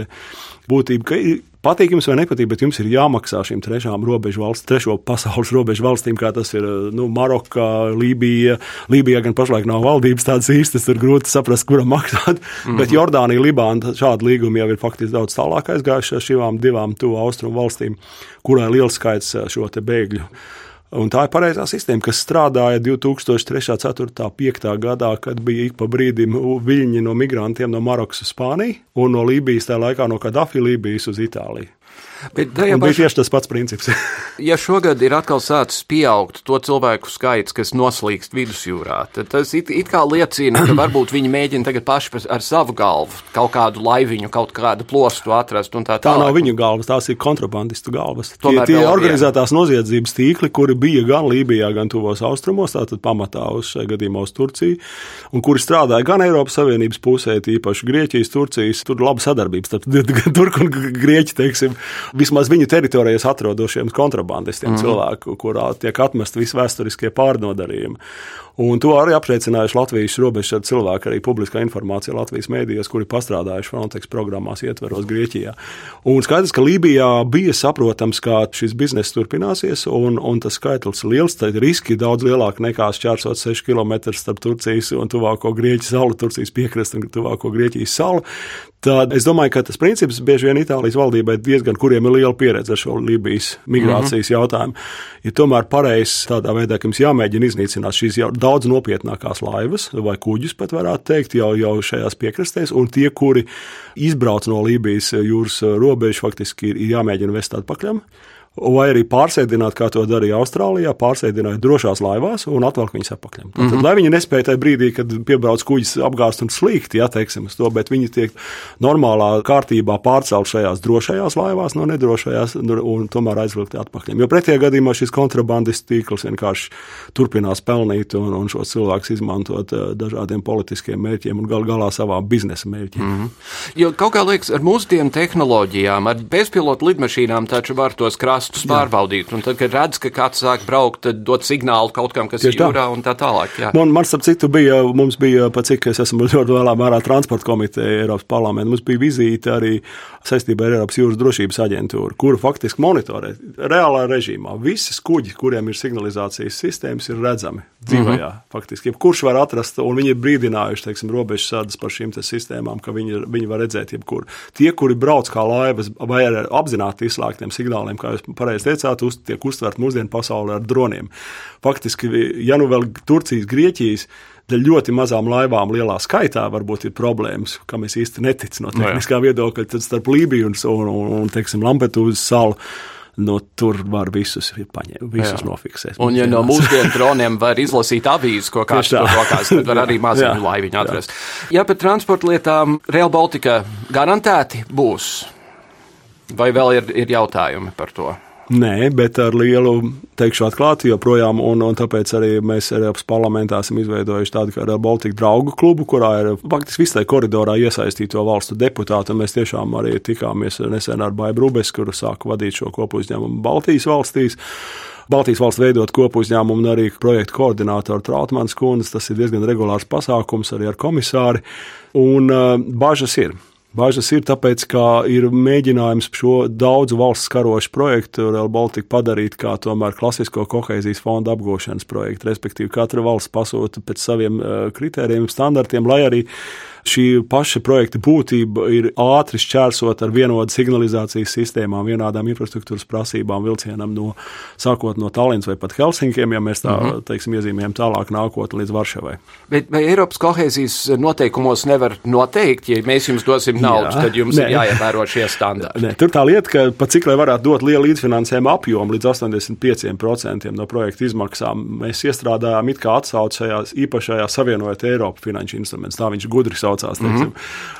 būtību, 0.71 1.07
ka 1.07 1.19
patīk 1.63 1.95
jums 1.95 2.09
vai 2.11 2.17
nepatīk, 2.21 2.49
bet 2.51 2.63
jums 2.65 2.79
ir 2.83 2.91
jāmaksā 2.91 3.43
šīm 3.47 3.63
trešām 3.63 4.05
robežu 4.07 4.43
valsts, 4.43 4.67
trešo 4.69 4.97
pasaules 5.07 5.53
robežu 5.55 5.87
valstīm, 5.87 6.17
kā 6.19 6.33
tas 6.35 6.53
ir 6.57 6.67
nu, 6.95 7.09
Maroka, 7.13 7.93
Lībija. 7.99 8.59
Lībijā 8.93 9.23
gan 9.27 9.37
pašlaik 9.39 9.69
nav 9.71 9.85
valdības 9.87 10.27
tādas 10.29 10.51
īstas, 10.55 10.87
tur 10.89 11.01
grūti 11.03 11.31
saprast, 11.31 11.67
kuram 11.69 11.93
maksāt. 11.93 12.41
Mm 12.41 12.73
-hmm. 12.73 12.79
Bet 12.79 12.95
Jordānija, 12.95 13.43
Libāna 13.43 13.95
šādi 13.99 14.27
līgumi 14.31 14.59
jau 14.59 14.71
ir 14.71 14.81
faktiski 14.83 15.13
daudz 15.13 15.39
tālāk 15.39 15.71
aizgājuši 15.75 16.15
ar 16.17 16.27
šīm 16.29 16.59
divām 16.59 16.99
tuvu 16.99 17.17
austrumu 17.17 17.61
valstīm, 17.61 17.97
kurā 18.43 18.67
ir 18.67 18.77
liels 18.79 18.95
skaits 18.95 19.37
šo 19.49 19.69
bēgļu. 19.69 20.27
Un 20.93 21.09
tā 21.09 21.23
ir 21.25 21.31
pareizā 21.33 21.65
sistēma, 21.69 22.05
kas 22.05 22.19
strādāja 22.21 22.81
2003, 22.85 23.63
2004, 23.65 24.13
2005 24.13 24.75
gadā, 24.83 25.15
kad 25.25 25.41
bija 25.41 25.71
ik 25.71 25.79
pa 25.81 25.89
brīdim 25.89 26.37
viļņi 26.67 27.01
no 27.07 27.15
migrantiem 27.17 27.73
no 27.73 27.81
Marokas 27.81 28.21
uz 28.27 28.33
Spāniju 28.35 28.77
un 29.01 29.17
no 29.17 29.25
Lībijas 29.25 29.71
tajā 29.71 29.81
laikā 29.87 30.09
no 30.13 30.21
Kadafi 30.21 30.61
Lībijas 30.61 31.09
uz 31.09 31.23
Itāliju. 31.25 31.71
Bet 32.31 32.53
tajā 32.55 32.77
pašā... 32.77 32.83
bija 32.85 32.97
tieši 33.03 33.19
tas 33.19 33.31
pats 33.33 33.51
princips. 33.51 33.89
ja 34.51 34.57
šogad 34.61 35.01
ir 35.03 35.15
atkal 35.17 35.43
sācis 35.43 35.83
pieaugt 35.89 36.43
to 36.47 36.59
cilvēku 36.63 37.11
skaits, 37.11 37.55
kas 37.57 37.75
noslīkst 37.75 38.37
vidusjūrā, 38.37 39.01
tad 39.17 39.33
tas 39.33 39.51
it, 39.59 39.73
it 39.75 39.91
kā 39.91 40.05
liecina, 40.07 40.63
ka 40.69 40.77
varbūt 40.79 41.15
viņi 41.15 41.33
mēģina 41.33 41.67
tagad 41.67 41.87
paši 41.89 42.23
ar 42.31 42.45
savu 42.45 42.77
galvu 42.79 43.19
kaut 43.35 43.53
kādu 43.57 43.83
laiviņu, 43.83 44.31
kaut 44.33 44.55
kādu 44.55 44.87
plostu 44.89 45.35
atrast. 45.35 45.73
Tā, 45.73 45.97
tā 46.03 46.15
nav 46.21 46.35
viņu 46.37 46.55
galvas, 46.59 46.89
tās 46.89 47.09
ir 47.11 47.19
kontrabandistu 47.21 47.95
galvas. 47.95 48.35
Tomēr 48.43 48.69
tie 48.69 48.79
ir 48.79 48.89
organizētās 48.91 49.55
noziedzības 49.57 50.15
tīkli, 50.17 50.51
kuri 50.55 50.77
bija 50.79 51.05
gan 51.09 51.27
Lībijā, 51.31 51.73
gan 51.75 51.91
Tuvos 51.93 52.23
Austrumos, 52.27 52.77
tātad 52.77 53.03
pamatā 53.03 53.47
uz 53.57 53.73
šajā 53.73 53.89
gadījumā 53.95 54.27
uz 54.27 54.35
Turciju, 54.37 54.79
un 55.33 55.45
kuri 55.45 55.63
strādāja 55.63 56.07
gan 56.07 56.25
Eiropas 56.25 56.59
Savienības 56.61 57.01
pusē, 57.03 57.39
tīpaši 57.43 57.89
Grieķijas, 57.89 58.33
Turcijas, 58.35 58.85
tur 58.87 59.03
laba 59.03 59.25
sadarbības 59.25 59.73
starp 59.73 59.89
Turku 60.37 60.67
un 60.67 60.73
Grieķu, 60.73 61.37
teiksim, 61.41 61.77
vismaz 62.19 62.51
viņu 62.53 62.69
teritorijās 62.71 63.27
atrodošiem 63.29 63.93
kontrabandistiem, 63.95 64.75
mm. 64.75 64.83
cilvēku, 64.83 65.37
kurā 65.41 65.71
tiek 65.81 65.99
atmesti 66.05 66.43
visi 66.43 66.59
vēsturiskie 66.59 67.13
pārnodarījumi. 67.15 67.99
Un 68.61 68.81
to 68.83 68.93
arī 69.01 69.15
apliecinājuši 69.17 69.77
Latvijas 69.79 70.19
robežsardze 70.21 70.73
cilvēki, 70.73 71.09
arī 71.09 71.21
publiskā 71.25 71.63
informācija 71.65 72.13
Latvijas 72.17 72.51
mēdījos, 72.53 72.91
kuri 72.93 73.09
pastrādājuši 73.09 73.73
Frontex 73.73 74.11
programmās, 74.13 74.65
ietveros 74.67 75.07
Grieķijā. 75.09 75.55
Un 76.13 76.21
skaidrs, 76.25 76.53
ka 76.53 76.65
Lībijā 76.65 77.09
bija 77.33 77.55
saprotams, 77.57 78.21
ka 78.25 78.43
šis 78.53 78.75
bizness 78.77 79.17
turpināsies, 79.17 79.87
un, 79.89 80.19
un 80.21 80.43
tas 80.45 80.59
skaitlis 80.61 81.01
ir 81.07 81.15
liels. 81.15 81.39
Tad 81.41 81.57
riski 81.63 81.97
daudz 81.97 82.27
lielāki 82.27 82.67
nekā 82.67 82.91
šķērsot 82.99 83.41
6 83.41 83.65
km 83.65 83.97
starp 84.13 84.43
Turcijas 84.45 84.93
un 84.99 85.09
tuvāko 85.09 85.55
Grieķijas 85.57 85.95
salu, 85.95 86.19
Turcijas 86.19 86.53
piekrastu 86.53 87.01
un 87.01 87.09
tuvāko 87.09 87.55
Grieķijas 87.55 87.97
salu. 88.03 88.21
Tad 88.83 89.13
es 89.15 89.23
domāju, 89.23 89.53
ka 89.55 89.61
tas 89.63 89.79
princips 89.79 90.19
bieži 90.27 90.49
vien 90.49 90.59
Itālijas 90.59 90.97
valdībai 90.99 91.37
diezgan, 91.39 91.77
kuriem 91.79 92.09
ir 92.09 92.17
liela 92.17 92.35
pieredze 92.35 92.75
ar 92.75 92.81
šo 92.81 92.97
Lībijas 92.99 93.53
migrācijas 93.71 94.27
mm 94.27 94.27
-hmm. 94.27 94.33
jautājumu, 94.35 94.75
ir 95.23 95.33
tomēr 95.39 95.69
pareizs 95.71 96.27
tādā 96.27 96.51
veidā, 96.57 96.81
ka 96.83 96.89
mums 96.89 96.99
jāmēģina 96.99 97.47
iznīcināt 97.47 97.95
šīs 97.95 98.19
jau 98.19 98.31
daudz 98.43 98.69
nopietnākās 98.71 99.43
laivas 99.45 99.89
vai 99.95 100.17
kuģus, 100.21 100.57
pat 100.59 100.75
varētu 100.75 101.09
teikt, 101.13 101.39
jau, 101.39 101.53
jau 101.59 101.77
šajās 101.85 102.19
piekrastēs, 102.19 102.75
un 102.75 102.91
tie, 102.93 103.09
kuri 103.15 103.47
izbrauc 103.97 104.49
no 104.51 104.63
Lībijas 104.67 105.13
jūras 105.19 105.63
robežas, 105.63 106.23
faktiski 106.25 106.73
ir 106.75 106.85
jāmēģina 106.97 107.37
vest 107.37 107.57
atpakaļ 107.59 108.03
vai 108.57 108.91
arī 108.93 109.03
pārsēdināt, 109.09 109.73
kā 109.77 109.89
to 109.93 110.03
darīja 110.05 110.37
Austrālijā, 110.37 110.93
pārsēdināt 110.99 111.61
drošās 111.63 112.03
laivās 112.05 112.45
un 112.51 112.67
atvelk 112.69 112.93
viņus 112.93 113.15
apakaļ. 113.15 113.47
Mm 113.49 113.69
-hmm. 113.69 113.83
Lai 113.83 113.95
viņi 113.97 114.11
nespēja 114.13 114.51
tajā 114.51 114.61
brīdī, 114.61 114.93
kad 114.93 115.09
piebrauc 115.27 115.63
kuģis 115.65 115.97
apgāzt 116.05 116.43
un 116.45 116.51
slīgt, 116.53 116.95
ja 116.95 117.09
teiksim 117.09 117.49
to, 117.49 117.71
bet 117.71 117.89
viņi 117.91 118.09
tiek 118.13 118.33
normālā 118.81 119.43
kārtībā 119.43 119.99
pārcelt 120.05 120.47
šajās 120.47 120.81
drošajās 120.81 121.37
laivās 121.37 121.75
no 121.75 121.87
nedrošajās 121.87 122.57
un 122.57 123.09
tomēr 123.09 123.39
aizvilkti 123.39 123.79
atpakaļ. 123.79 124.21
Jo 124.21 124.29
pretējā 124.29 124.59
gadījumā 124.59 124.95
šis 124.95 125.11
kontrabandistu 125.11 125.95
tīkls 125.95 126.25
vienkārši 126.29 126.71
turpinās 127.15 127.61
pelnīt 127.61 128.15
un, 128.15 128.35
un 128.35 128.49
šos 128.49 128.73
cilvēkus 128.73 129.11
izmantot 129.11 129.73
eh, 129.73 129.95
dažādiem 129.97 130.43
politiskiem 130.43 131.01
mērķiem 131.01 131.39
un 131.39 131.49
gal 131.49 131.65
galā 131.65 131.89
savā 131.91 132.21
biznesa 132.21 132.69
mērķiem. 132.69 133.05
Mm 133.05 133.23
-hmm. 133.23 133.29
Jo 133.77 133.93
kaut 133.93 134.13
kā 134.15 134.27
liekas, 134.29 134.51
ar 134.51 134.61
mūsdienu 134.61 135.11
tehnoloģijām, 135.11 136.07
ar 136.07 136.17
bezpilotu 136.31 136.87
lidmašīnām 136.87 137.49
taču 137.49 137.75
var 137.75 137.93
tos 137.93 138.17
krāsot 138.17 138.42
krastus 138.43 138.67
pārbaudīt. 138.69 139.33
Un 139.35 139.43
tad, 139.45 139.57
kad 139.61 139.75
redz, 139.75 140.01
ka 140.03 140.11
kāds 140.15 140.43
sāk 140.43 140.65
braukt, 140.67 141.03
tad 141.07 141.23
dot 141.27 141.47
signālu 141.47 141.93
kaut 141.95 142.15
kam, 142.17 142.29
kas 142.31 142.45
ir 142.45 142.57
jūrā 142.57 142.89
un 142.93 143.03
tā 143.05 143.15
tālāk. 143.19 143.55
Jā. 143.61 143.73
Man, 143.77 143.93
man 143.95 144.07
starp 144.09 144.25
citu, 144.27 144.51
bija, 144.53 144.83
mums 144.97 145.19
bija, 145.21 145.49
pat 145.55 145.71
cik 145.71 145.91
es 145.93 146.03
esmu 146.03 146.27
ļoti 146.27 146.57
lielā 146.57 146.75
mērā 146.79 147.01
transporta 147.05 147.47
komiteja 147.47 148.03
Eiropas 148.03 148.27
parlamentā, 148.29 148.71
mums 148.73 148.85
bija 148.87 149.03
vizīte 149.03 149.53
arī 149.55 149.75
saistībā 150.27 150.67
ar 150.67 150.79
Eiropas 150.79 150.99
jūras 150.99 151.21
drošības 151.21 151.61
aģentūru, 151.67 152.17
kuru 152.19 152.41
faktiski 152.41 152.83
monitorē 152.83 153.35
reālā 153.59 154.07
režīmā. 154.11 154.57
Visas 154.63 155.01
kuģi, 155.05 155.35
kuriem 155.39 155.71
ir 155.71 155.79
signalizācijas 155.79 156.59
sistēmas, 156.63 157.11
ir 157.11 157.23
redzami 157.23 157.65
dzīvajā. 157.83 158.29
Uh 158.29 158.35
-huh. 158.35 158.53
Faktiski, 158.53 158.89
jebkurš 158.89 159.23
var 159.23 159.37
atrast, 159.37 159.79
un 159.79 159.97
viņi 159.97 160.15
ir 160.15 160.21
brīdinājuši, 160.23 160.85
teiksim, 160.85 161.11
robežsardas 161.11 161.77
par 161.77 161.91
šīm 161.91 162.13
sistēmām, 162.13 162.81
ka 162.81 162.93
viņi, 162.93 163.25
viņi 163.27 163.49
var 163.49 163.61
redzēt 163.61 163.93
jebkuru. 163.93 164.27
Tie, 164.55 164.73
kuri 164.73 164.95
brauc 164.95 165.31
kā 165.31 165.43
laivas 165.49 165.91
vai 165.99 166.25
ar 166.27 166.47
apzināti 166.51 167.07
izslēgtiem 167.07 167.51
signāliem, 167.51 167.99
kā 167.99 168.13
jūs 168.13 168.23
pareizi 168.39 168.71
teicāt, 168.71 169.05
uz, 169.07 169.19
tiek 169.27 169.45
uztvert 169.45 169.81
mūsdienu 169.83 170.11
pasaulē 170.13 170.59
ar 170.59 170.67
droniem. 170.67 171.11
Faktiski, 171.65 172.11
ja 172.47 172.59
nu 172.61 172.69
vēl 172.71 172.89
Turcijas, 173.09 173.49
Grieķijas, 173.51 174.07
dēļ 174.51 174.65
ļoti 174.69 174.95
mazām 174.97 175.29
laivām 175.31 175.73
lielā 175.75 175.99
skaitā 176.03 176.47
varbūt 176.53 176.89
ir 176.89 176.97
problēmas, 176.97 177.59
kam 177.71 177.87
es 177.89 177.97
īsti 178.01 178.25
neticu 178.25 178.67
no 178.67 178.73
tehniskā 178.75 179.19
no 179.19 179.27
viedokļa, 179.27 179.69
tad 179.75 179.85
starp 179.85 180.11
Lībiju 180.13 180.51
un, 180.51 180.59
un, 180.73 180.91
un, 180.91 181.15
un 181.23 181.31
teiksim, 181.33 181.65
Lampedūzas 181.65 182.27
salu. 182.33 182.59
No 183.21 183.35
tur 183.61 183.77
var 183.93 184.09
visus 184.09 184.47
paņemt, 184.57 185.03
visus 185.13 185.43
jā. 185.43 185.45
nofiksēt. 185.45 185.99
Un, 186.01 186.15
ja 186.17 186.25
no 186.25 186.41
mūsdienu 186.49 186.89
droniem 186.95 187.35
var 187.37 187.59
izlasīt 187.61 188.07
avīzes, 188.09 188.49
ko 188.49 188.65
kāds 188.65 188.89
tur 188.89 189.05
rokās, 189.05 189.51
tad 189.53 189.69
var 189.69 189.83
arī 189.83 189.99
maziņu 190.07 190.41
laiviņu 190.41 190.81
atrast. 190.81 191.13
Jā. 191.13 191.59
ja 191.59 191.67
par 191.69 191.77
transporta 191.83 192.31
lietām 192.31 192.79
Real 192.89 193.13
Baltica 193.13 193.59
garantēti 193.93 194.63
būs, 194.73 195.11
vai 196.37 196.53
vēl 196.55 196.77
ir, 196.81 196.93
ir 197.05 197.17
jautājumi 197.17 197.75
par 197.77 197.95
to? 197.97 198.13
Nē, 198.53 198.91
bet 198.93 199.17
ar 199.23 199.33
lielu, 199.39 199.79
teikšu, 200.19 200.45
atklāti 200.49 200.91
joprojām, 200.91 201.39
un, 201.41 201.63
un 201.65 201.77
tāpēc 201.79 202.11
arī 202.19 202.31
mēs 202.45 202.73
Eiropas 202.75 203.05
parlamentā 203.09 203.61
esam 203.63 203.79
izveidojuši 203.81 204.35
tādu 204.35 204.55
kā 204.57 204.67
Baltika 204.83 205.17
draugu 205.17 205.55
klubu, 205.57 205.87
kurā 205.89 206.11
ir 206.21 206.31
faktiski 206.43 206.83
visai 206.83 207.05
koridorā 207.09 207.55
iesaistīto 207.63 208.25
valstu 208.27 208.59
deputāti. 208.59 209.15
Mēs 209.17 209.37
tiešām 209.39 209.77
arī 209.79 209.95
tikāmies 210.05 210.59
nesen 210.69 211.05
ar 211.07 211.15
Baibu 211.17 211.47
Rubes, 211.47 211.71
kuru 211.73 211.95
sāku 211.97 212.33
vadīt 212.33 212.59
šo 212.59 212.73
kopu 212.75 213.01
uzņēmumu 213.01 213.41
Baltijas 213.47 213.87
valstīs. 213.89 214.37
Baltijas 215.13 215.41
valsts 215.41 215.63
veidot 215.63 215.95
kopu 215.95 216.21
uzņēmumu 216.25 216.61
un 216.65 216.73
arī 216.75 216.91
projektu 217.01 217.39
koordinātoru 217.39 218.05
Trautmanas 218.05 218.59
kundze. 218.59 218.91
Tas 218.97 219.09
ir 219.09 219.23
diezgan 219.23 219.47
regulārs 219.49 219.89
pasākums 219.89 220.53
arī 220.53 220.69
ar 220.73 220.77
komisāri. 220.83 221.41
Un 221.97 222.29
uh, 222.29 222.59
bažas 222.59 223.17
ir. 223.23 223.39
Bažas 223.73 224.11
ir 224.13 224.21
tāpēc, 224.29 224.67
ka 224.69 224.83
ir 225.09 225.31
mēģinājums 225.33 226.11
šo 226.13 226.35
daudzu 226.49 226.99
valsts 227.01 227.31
karošu 227.33 227.71
projektu 227.73 228.27
Real 228.29 228.51
Baltica 228.53 228.99
padarīt 228.99 229.39
kā 229.41 229.55
tomēr 229.65 229.97
klasisko 229.97 230.45
kohēzijas 230.53 231.01
fonda 231.01 231.33
apgūšanas 231.33 231.89
projektu. 231.89 232.29
Respektīvi, 232.29 232.69
katra 232.73 233.05
valsts 233.07 233.33
pasūta 233.33 233.81
pēc 233.81 234.03
saviem 234.03 234.43
uh, 234.43 234.67
kritērijiem, 234.77 235.25
standartiem, 235.33 235.89
lai 235.89 236.03
arī 236.05 236.21
šī 236.89 237.23
paša 237.31 237.63
projekta 237.65 238.01
būtība 238.03 238.67
ir 238.75 238.91
ātri 238.99 239.39
šķērsot 239.43 240.03
ar 240.03 240.13
vienodu 240.15 240.53
signalizācijas 240.53 241.35
sistēmām, 241.37 241.87
vienādām 241.87 242.29
infrastruktūras 242.33 242.85
prasībām, 242.89 243.45
vilcienam 243.47 243.95
no 243.95 244.13
sākot 244.61 244.99
no 244.99 245.11
Tallinas 245.15 245.49
vai 245.51 245.57
pat 245.61 245.77
Helsinkiem, 245.79 246.33
ja 246.33 246.41
mēs 246.41 246.65
tā 246.65 246.75
-hmm. 246.75 247.03
teiksim, 247.07 247.35
iezīmējam 247.39 247.75
tālāk 247.79 248.11
nākotnē 248.11 248.63
līdz 248.63 248.73
Varšavai. 248.75 249.17
Bet 249.51 249.71
vai 249.71 249.85
Eiropas 249.85 250.19
kohēzijas 250.19 250.99
noteikumos 250.99 251.67
nevar 251.67 251.97
noteikt, 252.05 252.69
ja 252.69 252.83
mēs 252.83 253.09
jums 253.09 253.25
dosim 253.25 253.61
naudu, 253.61 253.91
Jā, 253.97 254.03
tad 254.03 254.17
jums 254.17 254.37
nē. 254.37 254.49
ir 254.49 254.57
jāievēro 254.57 255.07
šie 255.07 255.29
standarti? 255.29 255.83
Nē, 255.83 255.95
tur 255.95 256.09
tā 256.09 256.25
lieta, 256.27 256.51
ka 256.51 256.71
pat 256.79 256.91
cik 256.91 257.07
lai 257.07 257.17
varētu 257.17 257.43
dot 257.43 257.63
lielu 257.63 257.85
līdzfinansējumu 257.87 258.49
apjomu 258.49 258.93
līdz 258.93 259.07
85% 259.07 260.51
no 260.51 260.67
projekta 260.67 261.05
izmaksām, 261.05 261.65
mēs 261.83 262.05
iestrādājām 262.05 262.71
it 262.71 262.79
kā 262.79 262.97
atsaucējās 263.01 263.75
īpašajā 263.75 264.29
savienojot 264.29 264.85
Eiropu 264.85 265.23
finanšu 265.23 265.57
instrumentu. 265.57 265.97
Tā 265.97 266.11
viņš 266.11 266.29
gudri 266.29 266.57
sauc 266.57 266.72
saucās. 266.81 267.01
Mm 267.01 267.17
-hmm. 267.17 267.31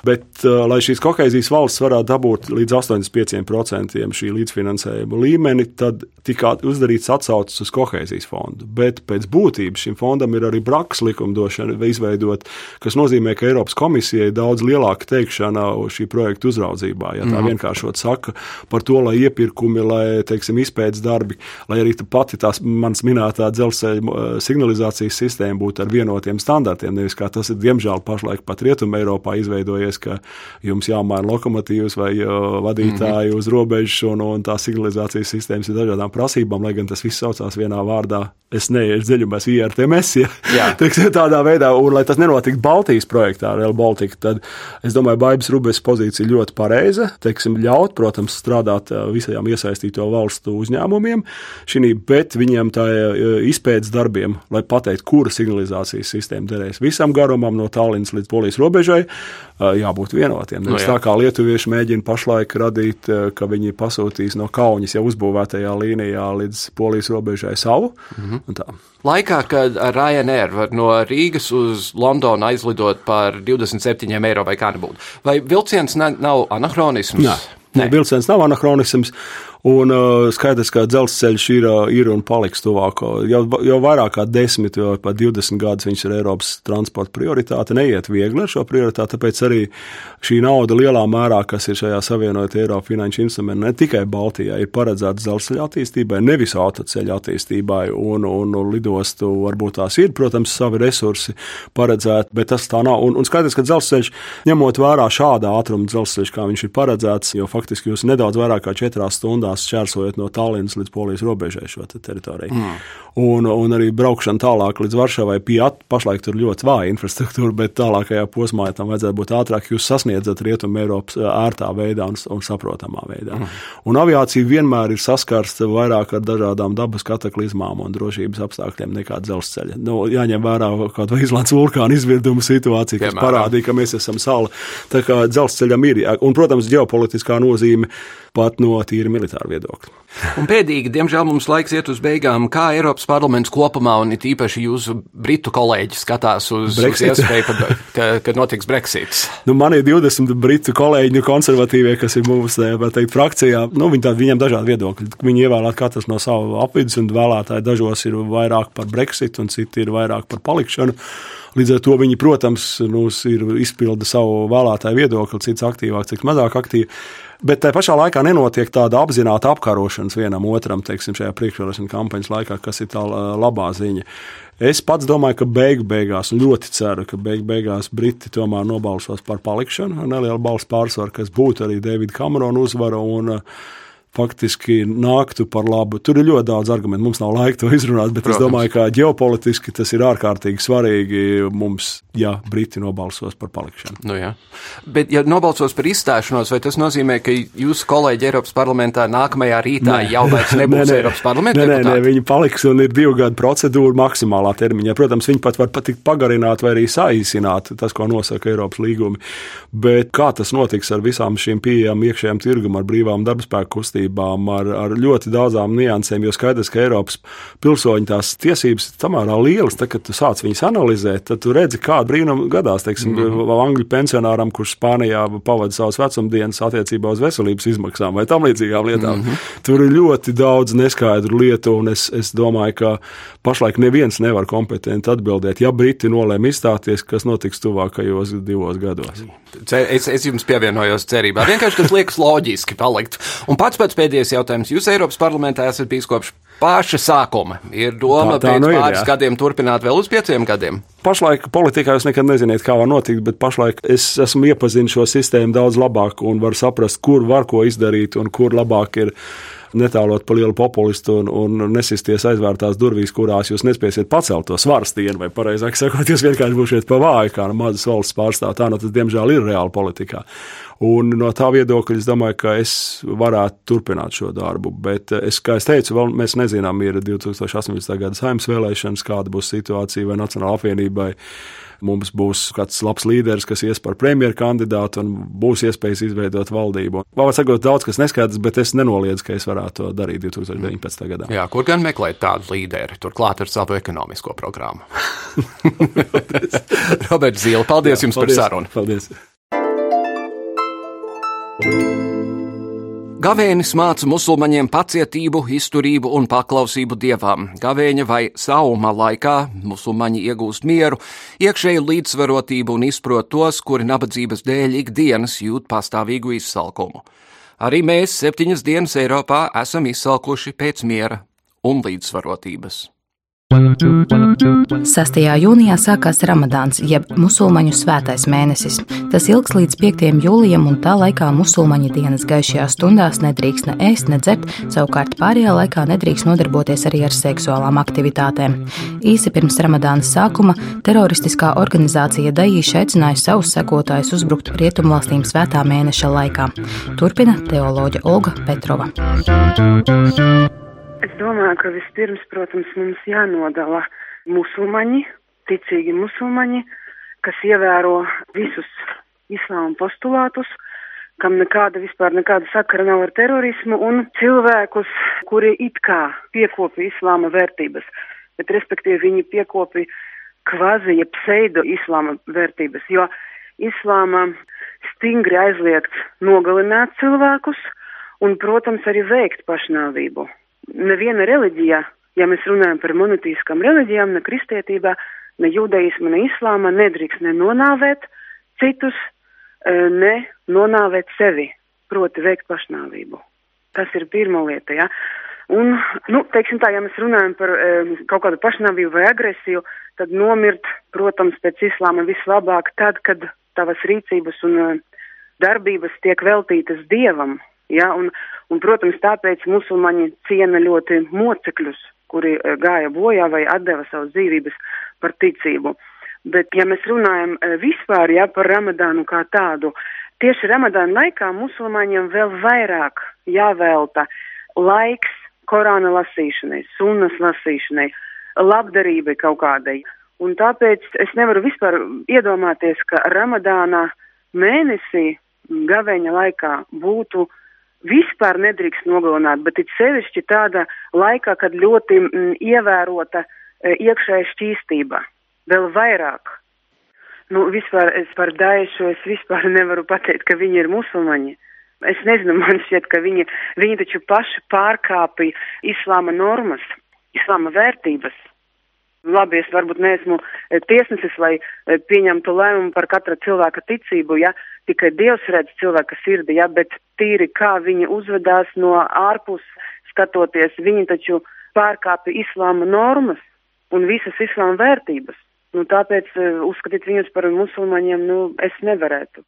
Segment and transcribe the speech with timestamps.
[0.05, 6.57] Bet, uh, lai šīs kohēzijas valsts varētu dabūt līdz 85% šī līdzfinansējuma līmeni, tad tika
[6.63, 8.67] uzdarīts atsaucis uz kohēzijas fondu.
[8.67, 12.45] Bet pēc būtības šim fondam ir arī braks likumdošana izveidot,
[12.81, 17.17] kas nozīmē, ka Eiropas komisijai ir daudz lielāka teikšana šī projekta uzraudzībā.
[17.17, 17.49] Ja tā mm -hmm.
[17.51, 18.33] vienkāršot saka
[18.69, 21.35] par to, lai iepirkumi, lai teiksim, izpētes darbi,
[21.69, 27.15] lai arī pati tās manas minētā dzelzceļa uh, signalizācijas sistēma būtu ar vienotiem standartiem, nevis
[27.15, 30.19] kā tas ir diemžēl pašlaik pat rietumē Rietumē Eiropā izveidojies, ka
[30.63, 33.39] jums jāmaina lokomotīvas vai vadītāji mm -hmm.
[33.39, 37.57] uz robežas, un, un tā signalizācijas sistēmas ir dažādām prasībām, lai gan tas viss saucās
[37.57, 38.31] vienā vārdā.
[38.53, 40.17] Es neiešu dziļumos, IRTMS,
[40.57, 40.75] ja
[41.21, 44.43] tādā veidā, un lai tas nenotiktu Baltijas projektā, Real Baltica, tad
[44.85, 47.11] es domāju, Baibas Rubes pozīcija ļoti pareiza.
[47.21, 51.25] Teiksim, ļaut, protams, strādāt visajām iesaistīto valstu uzņēmumiem,
[51.67, 52.85] šī, bet viņiem tā
[53.49, 58.72] izpētes darbiem, lai pateiktu, kura signalizācijas sistēma derēs visam garumam no Tallinas līdz Polijas robežai
[58.73, 59.05] robežai,
[59.61, 60.63] jābūt vienotiem.
[60.65, 65.75] No, nu, tā kā lietuvieši mēģina pašlaik radīt, ka viņi pasūtīs no Kaunas jau uzbūvētajā
[65.79, 67.93] līnijā līdz Polijas robežai savu.
[68.17, 68.81] Mm -hmm.
[69.05, 74.97] Laikā, kad Ryanair var no Rīgas uz Londonu aizlidot par 27 eiro vai kā nebūtu,
[75.25, 77.25] vai vilciens nav anahronisms?
[77.25, 77.37] Nē,
[77.75, 77.91] Nē.
[77.91, 79.13] vilciens nav anahronisms.
[79.63, 82.99] Un uh, skaidrs, ka dzelzceļš ir, uh, ir un paliks tuvāk.
[83.31, 87.77] Jau, jau vairāk kā 10, jau pat 20 gadus viņš ir Eiropas transporta prioritāte.
[87.79, 89.61] Neiet viegli ar šo prioritāti, tāpēc arī
[90.27, 94.73] šī nauda lielā mērā, kas ir šajā savienotā Eiropas finanšu instrumentā, ne tikai Baltijā, ir
[94.75, 99.31] paredzēta dzelzceļa attīstībai, nevis autoceļa attīstībai un, un, un lidostu.
[99.45, 101.37] Varbūt tās ir, protams, savi resursi
[101.79, 103.07] paredzēti, bet tas tā nav.
[103.07, 104.11] Un, un skaidrs, ka dzelzceļš,
[104.51, 108.75] ņemot vērā šāda ātruma dzelzceļš, kā viņš ir paredzēts, jo faktiski jūs nedaudz vairāk kā
[108.83, 112.55] 4 stundās dienās šķērsojot no Tallinas līdz Polijas robežai šo te teritoriju.
[112.55, 112.79] Mm.
[113.21, 118.25] Un, un arī braukšana tālāk līdz Varšavai Piat, pašlaik tur ļoti vāja infrastruktūra, bet tālākajā
[118.33, 119.69] posmā ja tam vajadzētu būt ātrāk.
[119.69, 123.37] Jūs sasniedzat Rietumu Eiropas ērtā veidā un, un saprotamā veidā.
[123.37, 123.51] Mm.
[123.93, 129.77] Un aviācija vienmēr ir saskarsta vairāk ar dažādām dabas kataklizmām un drošības apstākļiem nekā dzelzceļa.
[129.85, 133.27] Nu, jāņem vērā kaut vai Islandes vulkāna izvirduma situācija, kas Piemēram.
[133.27, 134.49] parādīja, ka mēs esam sala.
[134.93, 137.93] Tā kā dzelzceļam ir, un, protams, ģeopolitiskā nozīme
[138.33, 140.02] pat no tīra militāra viedokļa.
[140.39, 144.65] Un pēdīgi, diemžēl mums laiks iet uz beigām, kā Eiropas parlaments kopumā un it īpaši
[144.67, 147.15] jūsu britu kolēģi skatās uz, Brexit.
[147.15, 147.57] uz iespēju,
[147.97, 149.25] ka, kad notiks Brexits.
[149.49, 153.67] Nu, man ir 20 britu kolēģi, nu, konservatīvie, kas ir mūsu teikt, frakcijā.
[153.73, 155.11] Nu, viņi tā, viņiem dažādi viedokļi.
[155.25, 159.87] Viņi ievēlēt katrs no savu apvidus, un vēlētāji dažos ir vairāk par Brexit, un citi
[159.87, 160.97] ir vairāk par palikšanu.
[161.53, 166.57] Līdz ar to viņi, protams, nu, ir izpilda savu vēlētāju viedokli, cits aktīvāk, cits mazāk
[166.57, 167.03] aktīvs.
[167.45, 172.57] Bet tajā pašā laikā nenotiek tāda apzināta apkarošanas vienam otram, teiksim, šajā priekšvēlēšana kampaņas laikā,
[172.63, 174.07] kas ir tā labā ziņa.
[174.63, 179.25] Es pats domāju, ka beigu beigās, un ļoti ceru, ka beigu beigās Briti tomēr nobalsos
[179.27, 183.03] par palikšanu ar nelielu balstu pārsvaru, kas būtu arī Davida Kamerona uzvara.
[183.03, 183.65] Un, uh,
[184.13, 185.97] faktiski nāktu par labu.
[186.05, 187.07] Tur ir ļoti daudz argumentu.
[187.07, 188.37] Mums nav laika to izrunāt, bet Protams.
[188.37, 194.03] es domāju, ka ģeopolitiski tas ir ārkārtīgi svarīgi mums, ja Briti nobalsos par palikšanu.
[194.05, 194.35] Nu, jā.
[194.85, 200.03] bet, ja nobalsos par izstāšanos, vai tas nozīmē, ka jūsu kolēģi Eiropas parlamentā nākamajā rītā
[200.03, 200.11] nē.
[200.13, 201.01] jau vairs nebūs nē, nē.
[201.01, 201.65] Eiropas parlamentā?
[201.65, 204.97] Nē, nē, nē, viņi paliks un ir divu gadu procedūra maksimālā termiņā.
[204.99, 209.17] Protams, viņi pat var patikt pagarināt vai arī saīsināt tas, ko nosaka Eiropas līgumi.
[209.73, 214.02] Bet kā tas notiks ar visām šīm pieejām iekšējām tirgum, ar brīvām darbspēku kustībām?
[214.03, 217.19] Prasībām, ar, ar ļoti daudzām niansēm, jo skaidrs, ka Eiropas
[217.63, 219.77] pilsoņu tās tiesības ir samērā lielas.
[219.77, 222.85] Tad, kad tu sāc viņas analizēt, tad tu redzi, kāda brīnuma gadās.
[222.85, 223.53] Teiksim, mm -hmm.
[223.63, 229.19] Angļu pensionāram, kurš Spānijā pavadīja savas vecumdienas attiecībā uz veselības izmaksām vai tam līdzīgām lietām.
[229.19, 229.37] Mm -hmm.
[229.63, 232.99] Tur ir ļoti daudz neskaidru lietu, un es, es domāju, ka
[233.43, 235.61] pašlaik neviens nevar kompetenti atbildēt.
[235.61, 239.25] Ja Briti nolēma izstāties, kas notiks tuvākajos divos gados?
[239.73, 241.45] Es, es jums pievienojos cerībā.
[241.49, 243.19] Vienkārši tas liekas loģiski palikt.
[243.51, 244.73] Un pats pats pēdējais jautājums.
[244.73, 247.59] Jūs Eiropas parlamentā esat bijis kopš paša sākuma.
[247.75, 249.07] Ir doma tā, tā pēc nu pāris ir, jā.
[249.13, 250.83] gadiem turpināt vēl uz pieciem gadiem.
[251.03, 255.57] Pašlaik politikā jūs nekad neziniet, kā var notikt, bet pašlaik es esmu iepazinis šo sistēmu
[255.57, 259.13] daudz labāk un varu saprast, kur var ko izdarīt un kur labāk ir
[259.79, 264.89] netālot pa lielu populistu un, un nesisties aizvērtās durvīs, kurās jūs nespēsiet pacelt to svaru
[264.89, 268.57] stienu, vai pareizāk sakot, jūs vienkārši būsiet pa vāju, kā no mazas valsts pārstāv.
[268.59, 270.25] Tā nu tas, diemžēl, ir reāli politikā.
[270.83, 272.75] Un no tā viedokļa es domāju, ka es
[273.07, 274.73] varētu turpināt šo darbu.
[274.83, 277.99] Bet, es, kā jau teicu, vēl mēs nezinām, ir 2018.
[278.01, 281.13] gada saimnes vēlēšanas, kāda būs situācija vai Nacionāla apvienībai
[281.83, 285.11] mums būs kāds labs līderis, kas ies par premjeru kandidātu un
[285.43, 287.03] būs iespējas izveidot valdību.
[287.19, 291.09] Vēl sakot, daudz kas neskaidrs, bet es nenoliedzu, ka es varētu to darīt 2019.
[291.11, 291.31] gadā.
[291.33, 294.87] Jā, kur gan meklēt tādu līderi, turklāt ar savu ekonomisko programmu?
[297.11, 298.73] Roberts Zīle, paldies Jā, jums paldies, par sarunu!
[298.73, 299.11] Paldies!
[303.23, 307.45] Gavēnis māca musulmaņiem pacietību, izturību un paklausību dievām.
[307.63, 310.99] Gavēņa vai sauma laikā musulmaņi iegūst mieru,
[311.39, 317.05] iekšēju līdzsvarotību un izprot tos, kuri nabadzības dēļ ikdienas jūt pastāvīgu izsalkumu.
[317.63, 321.23] Arī mēs septiņas dienas Eiropā esam izsalkuši pēc miera
[321.63, 322.92] un līdzsvarotības.
[323.53, 325.19] 6.
[325.21, 328.79] jūnijā sākās Ramadāns, jeb musulmaņu svētais mēnesis.
[329.13, 330.05] Tas ilgs līdz 5.
[330.25, 335.53] jūlijam, un tā laikā musulmaņi dienas gaišajās stundās nedrīkst ne ēst, ne dzert, savukārt pārējā
[335.59, 338.57] laikā nedrīkst nodarboties arī ar seksuālām aktivitātēm.
[339.05, 346.49] Īsi pirms Ramadāna sākuma teroristiskā organizācija Daīša aicināja savus sekotājus uzbrukt rietumvalstīm svētā mēneša laikā.
[346.97, 348.89] Turpina teoloģa Olga Petrova.
[351.03, 353.81] Es domāju, ka vispirms, protams, mums jānodala
[354.31, 355.01] musulmaņi,
[355.51, 356.61] ticīgi musulmaņi,
[357.27, 358.05] kas ievēro
[358.37, 358.69] visus
[359.35, 360.47] islāma postulātus,
[361.19, 364.93] kam nekāda vispār nekāda sakara nav ar terorismu, un cilvēkus,
[365.27, 367.89] kuri it kā piekopi islāma vērtības,
[368.39, 369.89] bet respektīvi viņi piekopi
[370.53, 373.09] kvazi, ja pseido islāma vērtības, jo
[373.59, 374.29] islāma
[374.93, 377.59] stingri aizliegts nogalināt cilvēkus
[378.23, 380.29] un, protams, arī veikt pašnāvību
[380.69, 381.83] neviena reliģija,
[382.19, 384.95] ja mēs runājam par monotīskām reliģijām, ne kristietībā,
[385.43, 388.07] ne judaismu, ne islāma, nedrīkst ne nonāvēt
[388.61, 388.97] citus,
[389.65, 390.15] e, ne
[390.53, 391.49] nonāvēt sevi,
[391.91, 393.21] proti veikt pašnāvību.
[393.77, 394.89] Tas ir pirmā lieta, ja.
[395.53, 395.75] Un,
[396.13, 397.71] nu, teiksim tā, ja mēs runājam par e,
[398.09, 399.65] kaut kādu pašnāvību vai agresiju,
[400.01, 403.27] tad nomirt, protams, pēc islāma vislabāk tad, kad
[403.59, 404.69] tavas rīcības un e,
[405.43, 407.41] darbības tiek veltītas dievam,
[407.73, 408.11] Ja, un,
[408.53, 411.81] un, protams, tāpēc musulmaņi ciena ļoti mocekļus,
[412.13, 414.59] kuri eh, gāja bojā vai atdeva savas dzīvības
[415.01, 415.75] par ticību.
[416.35, 419.73] Bet, ja mēs runājam eh, vispār ja, par ramadānu kā tādu,
[420.23, 424.07] tieši ramadāna laikā musulmaņiem vēl vairāk jāvelta
[424.57, 425.19] laiks
[425.53, 427.89] Korāna lasīšanai, sunnas lasīšanai,
[428.41, 429.81] labdarībai kaut kādai.
[430.23, 433.89] Un tāpēc es nevaru vispār iedomāties, ka ramadāna
[434.39, 435.17] mēnesī
[435.51, 436.53] gaveņa laikā
[436.85, 437.27] būtu
[437.89, 440.67] vispār nedrīkst nogalināt, bet it sevišķi tāda
[440.97, 445.03] laikā, kad ļoti m, mm, ievērota e, iekšēja šķīstība.
[445.51, 446.37] Vēl vairāk.
[447.33, 451.37] Nu, vispār es par Daešu es vispār nevaru pateikt, ka viņi ir musulmaņi.
[451.91, 453.27] Es nezinu, man šķiet, ka viņi,
[453.59, 455.33] viņi taču paši pārkāpja
[455.73, 456.63] islāma normas,
[457.17, 458.15] islāma vērtības.
[459.03, 464.31] Labi, es varbūt neesmu e, tiesnesis, lai e, pieņemtu lēmumu par katra cilvēka ticību, ja
[464.71, 466.71] tikai Dievs redz cilvēka sirdi, ja, bet
[467.03, 469.43] tīri kā viņi uzvedās no ārpus
[469.91, 471.21] skatoties, viņi taču
[471.59, 473.21] pārkāpja islāma normas
[473.75, 475.19] un visas islāma vērtības.
[475.53, 479.25] Nu, tāpēc e, uzskatīt viņus par musulmaņiem, nu, es nevarētu.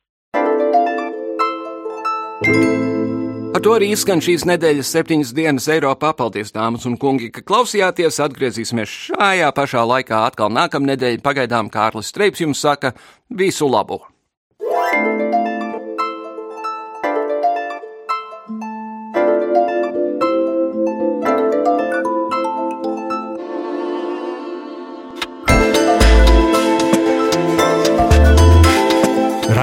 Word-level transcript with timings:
Ar 3.54 3.62
to 3.62 3.74
arī 3.76 3.90
izskan 3.94 4.24
šīs 4.24 4.46
nedēļas 4.48 4.88
septiņas 4.96 5.34
dienas 5.36 5.68
Eiropā. 5.70 6.14
Paldies, 6.16 6.50
dāmas 6.56 6.88
un 6.88 6.96
kungi, 7.00 7.28
ka 7.34 7.44
klausījāties. 7.46 8.18
Atgriezīsimies 8.24 8.96
šajā 9.10 9.52
pašā 9.54 9.84
laikā 9.92 10.24
atkal 10.30 10.50
nākamnedēļ. 10.56 11.20
Pagaidām 11.24 11.70
Kārlis 11.72 12.10
Streips 12.10 12.42
jums 12.42 12.64
saka 12.64 12.96
visu 13.30 13.68
labu! 13.70 14.02